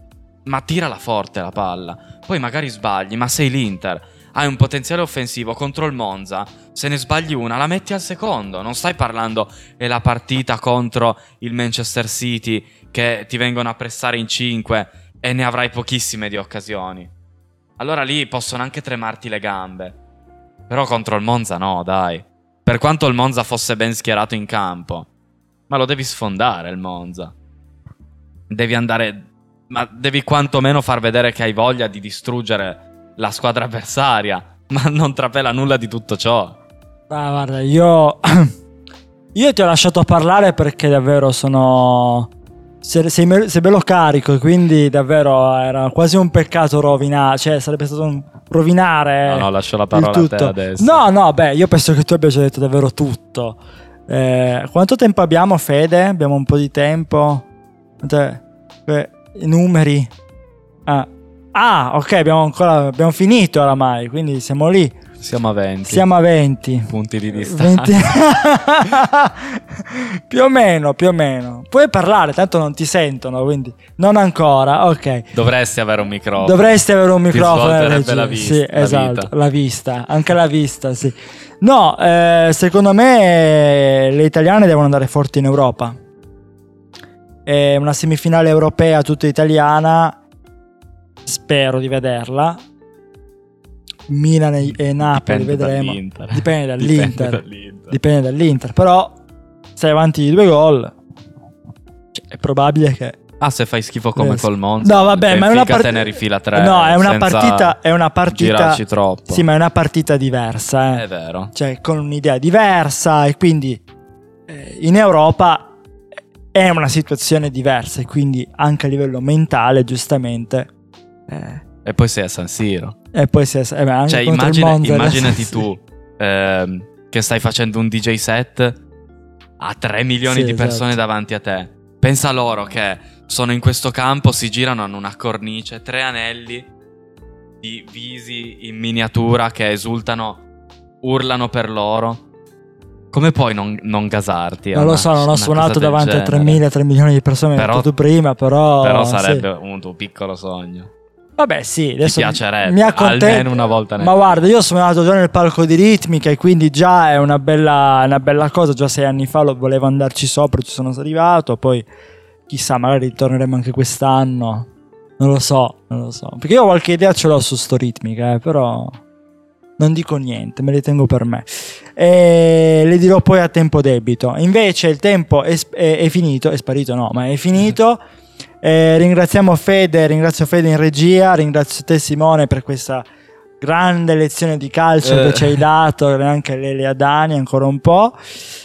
ma 0.46 0.60
tirala 0.62 0.96
forte 0.96 1.40
la 1.40 1.52
palla. 1.52 1.96
Poi 2.26 2.40
magari 2.40 2.68
sbagli, 2.68 3.14
ma 3.14 3.28
sei 3.28 3.48
l'Inter 3.48 4.08
hai 4.36 4.46
un 4.46 4.56
potenziale 4.56 5.02
offensivo 5.02 5.54
contro 5.54 5.86
il 5.86 5.92
Monza, 5.92 6.46
se 6.72 6.88
ne 6.88 6.96
sbagli 6.96 7.34
una 7.34 7.56
la 7.56 7.66
metti 7.66 7.92
al 7.92 8.00
secondo, 8.00 8.62
non 8.62 8.74
stai 8.74 8.94
parlando 8.94 9.48
è 9.76 9.86
la 9.86 10.00
partita 10.00 10.58
contro 10.58 11.18
il 11.38 11.52
Manchester 11.52 12.08
City 12.08 12.64
che 12.90 13.26
ti 13.28 13.36
vengono 13.36 13.68
a 13.68 13.74
pressare 13.74 14.18
in 14.18 14.26
5 14.26 14.90
e 15.20 15.32
ne 15.32 15.44
avrai 15.44 15.70
pochissime 15.70 16.28
di 16.28 16.36
occasioni. 16.36 17.08
Allora 17.76 18.02
lì 18.02 18.26
possono 18.26 18.62
anche 18.62 18.80
tremarti 18.80 19.28
le 19.28 19.38
gambe. 19.38 19.94
Però 20.66 20.84
contro 20.84 21.16
il 21.16 21.22
Monza 21.22 21.56
no, 21.56 21.82
dai. 21.82 22.22
Per 22.62 22.78
quanto 22.78 23.06
il 23.06 23.14
Monza 23.14 23.42
fosse 23.42 23.76
ben 23.76 23.94
schierato 23.94 24.34
in 24.34 24.46
campo. 24.46 25.06
Ma 25.68 25.76
lo 25.76 25.84
devi 25.84 26.04
sfondare 26.04 26.70
il 26.70 26.78
Monza. 26.78 27.34
Devi 28.46 28.74
andare... 28.74 29.24
Ma 29.68 29.88
devi 29.90 30.22
quantomeno 30.22 30.80
far 30.82 31.00
vedere 31.00 31.32
che 31.32 31.42
hai 31.42 31.52
voglia 31.52 31.86
di 31.86 32.00
distruggere 32.00 32.93
la 33.16 33.30
squadra 33.30 33.64
avversaria. 33.64 34.42
Ma 34.68 34.84
non 34.88 35.14
trapela 35.14 35.52
nulla 35.52 35.76
di 35.76 35.88
tutto 35.88 36.16
ciò. 36.16 36.44
Ah, 37.08 37.30
guarda, 37.30 37.60
io... 37.60 38.20
io 39.32 39.52
ti 39.52 39.62
ho 39.62 39.66
lasciato 39.66 40.02
parlare 40.04 40.52
perché 40.52 40.88
davvero 40.88 41.32
sono 41.32 42.28
sei, 42.84 43.08
sei, 43.08 43.24
me, 43.24 43.48
sei 43.48 43.62
bello 43.62 43.78
carico, 43.78 44.38
quindi 44.38 44.90
davvero 44.90 45.56
era 45.56 45.88
quasi 45.88 46.18
un 46.18 46.28
peccato 46.28 46.80
rovinare, 46.80 47.38
cioè 47.38 47.58
sarebbe 47.58 47.86
stato 47.86 48.02
un 48.02 48.22
rovinare. 48.50 49.30
No, 49.30 49.38
no, 49.38 49.50
lascio 49.50 49.78
la 49.78 49.86
parola 49.86 50.10
a 50.10 50.28
te 50.28 50.44
adesso. 50.44 50.84
No, 50.84 51.08
no, 51.08 51.32
beh, 51.32 51.54
io 51.54 51.66
penso 51.66 51.94
che 51.94 52.02
tu 52.02 52.12
abbia 52.12 52.28
già 52.28 52.40
detto 52.40 52.60
davvero 52.60 52.92
tutto. 52.92 53.56
Eh, 54.06 54.68
quanto 54.70 54.96
tempo 54.96 55.22
abbiamo, 55.22 55.56
Fede? 55.56 56.04
Abbiamo 56.04 56.34
un 56.34 56.44
po' 56.44 56.58
di 56.58 56.70
tempo. 56.70 57.44
I 58.06 59.46
numeri. 59.46 60.06
Ah. 60.84 61.08
Ah, 61.54 61.92
ok, 61.94 62.12
abbiamo 62.12 62.42
ancora 62.42 62.86
abbiamo 62.86 63.10
finito 63.10 63.60
oramai, 63.60 64.08
quindi 64.08 64.40
siamo 64.40 64.68
lì. 64.68 65.02
Siamo 65.24 65.48
a 65.48 65.52
20. 65.52 65.90
Siamo 65.90 66.16
a 66.16 66.20
20. 66.20 66.84
Punti 66.86 67.18
di 67.18 67.32
distanza. 67.32 67.82
20... 67.82 68.04
più 70.28 70.42
o 70.42 70.50
meno, 70.50 70.92
più 70.92 71.08
o 71.08 71.12
meno. 71.12 71.62
Puoi 71.66 71.88
parlare, 71.88 72.34
tanto 72.34 72.58
non 72.58 72.74
ti 72.74 72.84
sentono, 72.84 73.42
quindi 73.42 73.72
non 73.96 74.16
ancora. 74.16 74.84
Ok. 74.84 75.32
Dovresti 75.32 75.80
avere 75.80 76.02
un 76.02 76.08
microfono. 76.08 76.46
Dovresti 76.46 76.92
avere 76.92 77.10
un 77.12 77.22
microfono. 77.22 78.02
Ti 78.02 78.14
la 78.14 78.26
vista. 78.26 78.54
Sì, 78.54 78.66
la 78.68 78.80
esatto, 78.80 79.12
vita. 79.12 79.28
la 79.30 79.48
vista, 79.48 80.04
anche 80.06 80.34
la 80.34 80.46
vista, 80.46 80.92
sì. 80.92 81.10
No, 81.60 81.96
eh, 81.98 82.50
secondo 82.52 82.92
me 82.92 84.10
le 84.10 84.24
italiane 84.24 84.66
devono 84.66 84.84
andare 84.84 85.06
forti 85.06 85.38
in 85.38 85.46
Europa. 85.46 85.94
È 87.42 87.76
una 87.76 87.94
semifinale 87.94 88.50
europea 88.50 89.00
tutta 89.00 89.26
italiana. 89.26 90.23
Spero 91.24 91.78
di 91.78 91.88
vederla 91.88 92.56
Milan 94.08 94.72
e 94.76 94.92
Napoli 94.92 95.38
Dipende 95.38 95.64
vedremo. 95.64 95.92
Dall'Inter. 95.92 96.28
Dipende 96.32 96.66
dall'Inter. 96.76 97.06
Dipende 97.06 97.40
dall'Inter. 97.40 97.90
Dipende 97.90 98.20
dall'Inter. 98.20 98.72
Però 98.72 99.12
sei 99.74 99.90
avanti 99.90 100.22
di 100.22 100.30
due 100.30 100.46
gol. 100.46 100.94
Cioè, 102.12 102.26
è 102.28 102.36
probabile 102.36 102.92
che. 102.92 103.18
Ah, 103.38 103.50
se 103.50 103.66
fai 103.66 103.82
schifo 103.82 104.12
come 104.12 104.36
col 104.36 104.58
Monza. 104.58 104.96
No, 104.96 105.04
vabbè, 105.04 105.36
ma 105.36 105.48
è 105.48 105.50
una 105.50 105.64
partita. 105.64 105.88
te 105.88 105.90
ne 105.90 106.02
rifila 106.02 106.40
tre. 106.40 106.62
No, 106.62 106.84
è 106.84 106.94
una 106.94 107.16
partita. 107.18 107.80
È 107.80 107.90
una 107.90 108.10
partita. 108.10 108.56
Girarci 108.56 108.84
troppo. 108.86 109.32
Sì, 109.32 109.42
ma 109.42 109.52
è 109.52 109.56
una 109.56 109.70
partita 109.70 110.16
diversa. 110.16 111.00
Eh. 111.00 111.04
È 111.04 111.08
vero. 111.08 111.50
Cioè, 111.52 111.80
con 111.80 111.98
un'idea 111.98 112.38
diversa. 112.38 113.26
E 113.26 113.36
quindi 113.36 113.78
eh, 114.46 114.78
in 114.80 114.96
Europa 114.96 115.68
è 116.50 116.68
una 116.68 116.88
situazione 116.88 117.50
diversa. 117.50 118.00
E 118.00 118.04
quindi 118.04 118.46
anche 118.54 118.86
a 118.86 118.88
livello 118.88 119.20
mentale, 119.20 119.84
giustamente. 119.84 120.68
Eh. 121.28 121.72
E 121.86 121.92
poi 121.92 122.08
sei 122.08 122.24
a 122.24 122.28
San 122.28 122.48
Siro. 122.48 122.98
E 123.12 123.26
poi 123.26 123.44
si 123.44 123.58
è, 123.58 123.64
eh, 123.72 123.90
anche 123.90 124.08
cioè, 124.08 124.20
immagina, 124.20 124.72
immaginati 124.72 125.46
tu 125.46 125.78
eh, 126.16 126.86
che 127.10 127.20
stai 127.20 127.40
facendo 127.40 127.78
un 127.78 127.88
DJ 127.88 128.14
set 128.14 128.82
a 129.58 129.74
3 129.74 130.02
milioni 130.02 130.40
sì, 130.40 130.46
di 130.46 130.54
persone 130.54 130.90
esatto. 130.90 131.06
davanti 131.06 131.34
a 131.34 131.40
te. 131.40 131.68
Pensa 131.98 132.32
loro 132.32 132.64
che 132.64 132.98
sono 133.26 133.52
in 133.52 133.60
questo 133.60 133.90
campo, 133.90 134.32
si 134.32 134.50
girano, 134.50 134.82
hanno 134.82 134.96
una 134.96 135.14
cornice, 135.16 135.82
tre 135.82 136.02
anelli 136.02 136.64
di 137.60 137.84
visi 137.90 138.66
in 138.66 138.78
miniatura 138.78 139.50
che 139.50 139.70
esultano, 139.70 140.66
urlano 141.00 141.48
per 141.48 141.70
loro. 141.70 142.32
Come 143.10 143.30
puoi 143.30 143.54
non, 143.54 143.78
non 143.82 144.08
gasarti? 144.08 144.72
Non 144.72 144.86
lo 144.86 144.96
so, 144.96 145.12
non 145.12 145.28
ho 145.28 145.36
suonato 145.36 145.78
davanti 145.78 146.16
a 146.16 146.22
3.000, 146.22 146.68
3 146.68 146.84
milioni 146.84 147.12
di 147.12 147.22
persone, 147.22 147.54
però, 147.54 147.80
tu 147.80 147.94
prima, 147.94 148.34
però... 148.34 148.82
Però 148.82 149.04
sarebbe 149.04 149.56
sì. 149.56 149.66
un 149.66 149.80
tuo 149.80 149.94
piccolo 149.94 150.34
sogno. 150.34 150.90
Vabbè, 151.36 151.62
sì, 151.62 151.90
adesso 151.94 152.20
Ti 152.20 152.20
piacerebbe 152.20 152.72
mi 152.72 152.80
accontento. 152.82 153.26
almeno 153.26 153.50
una 153.50 153.66
volta 153.66 153.96
nel 153.96 154.04
Ma 154.04 154.14
guarda, 154.14 154.46
io 154.46 154.60
sono 154.62 154.80
andato 154.80 155.04
già 155.04 155.14
nel 155.14 155.30
palco 155.30 155.64
di 155.64 155.74
ritmica 155.74 156.30
e 156.30 156.36
quindi 156.36 156.70
già 156.70 157.10
è 157.10 157.18
una 157.18 157.38
bella, 157.40 158.02
una 158.04 158.20
bella 158.20 158.50
cosa. 158.50 158.72
Già 158.72 158.86
sei 158.86 159.04
anni 159.04 159.26
fa 159.26 159.42
lo 159.42 159.56
volevo 159.56 159.86
andarci 159.86 160.26
sopra, 160.26 160.60
ci 160.60 160.70
sono 160.70 160.90
arrivato. 160.96 161.56
Poi 161.56 161.84
chissà, 162.46 162.78
magari 162.78 163.06
ritorneremo 163.08 163.56
anche 163.56 163.72
quest'anno. 163.72 164.66
Non 165.18 165.28
lo 165.28 165.38
so, 165.40 165.78
non 165.88 166.00
lo 166.02 166.10
so. 166.12 166.28
Perché 166.38 166.54
io 166.54 166.64
qualche 166.64 166.92
idea 166.92 167.12
ce 167.12 167.26
l'ho 167.28 167.40
su 167.40 167.56
sto 167.56 167.76
ritmica, 167.76 168.34
eh, 168.34 168.38
però. 168.38 168.88
non 169.78 169.92
dico 169.92 170.16
niente, 170.16 170.62
me 170.62 170.70
le 170.70 170.80
tengo 170.82 171.06
per 171.06 171.24
me. 171.24 171.42
E 171.94 172.82
le 172.84 172.96
dirò 172.98 173.20
poi 173.20 173.40
a 173.40 173.48
tempo 173.48 173.80
debito. 173.80 174.34
Invece 174.36 174.86
il 174.88 174.98
tempo 174.98 175.42
è, 175.42 175.58
è, 175.72 175.98
è 175.98 176.08
finito, 176.10 176.50
è 176.50 176.56
sparito 176.56 176.94
no, 176.94 177.10
ma 177.12 177.26
è 177.28 177.34
finito. 177.36 177.98
Eh, 178.66 178.96
ringraziamo 178.96 179.54
Fede, 179.56 180.06
ringrazio 180.06 180.46
Fede 180.46 180.70
in 180.70 180.78
regia, 180.78 181.34
ringrazio 181.34 181.84
te 181.84 181.98
Simone 181.98 182.46
per 182.46 182.62
questa 182.62 183.04
grande 183.60 184.14
lezione 184.14 184.56
di 184.56 184.70
calcio 184.70 185.20
eh. 185.20 185.26
che 185.26 185.34
ci 185.34 185.44
hai 185.44 185.56
dato, 185.56 186.06
anche 186.06 186.56
Lele 186.56 186.86
Adani 186.86 187.34
ancora 187.34 187.66
un 187.66 187.78
po'. 187.80 188.16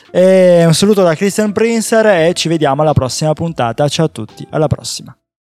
E 0.09 0.63
un 0.65 0.73
saluto 0.73 1.03
da 1.03 1.15
Christian 1.15 1.51
Prinzer 1.51 2.05
e 2.05 2.33
ci 2.33 2.47
vediamo 2.47 2.81
alla 2.81 2.93
prossima 2.93 3.33
puntata. 3.33 3.89
Ciao 3.89 4.05
a 4.05 4.09
tutti, 4.09 4.47
alla 4.51 4.67
prossima. 4.67 5.18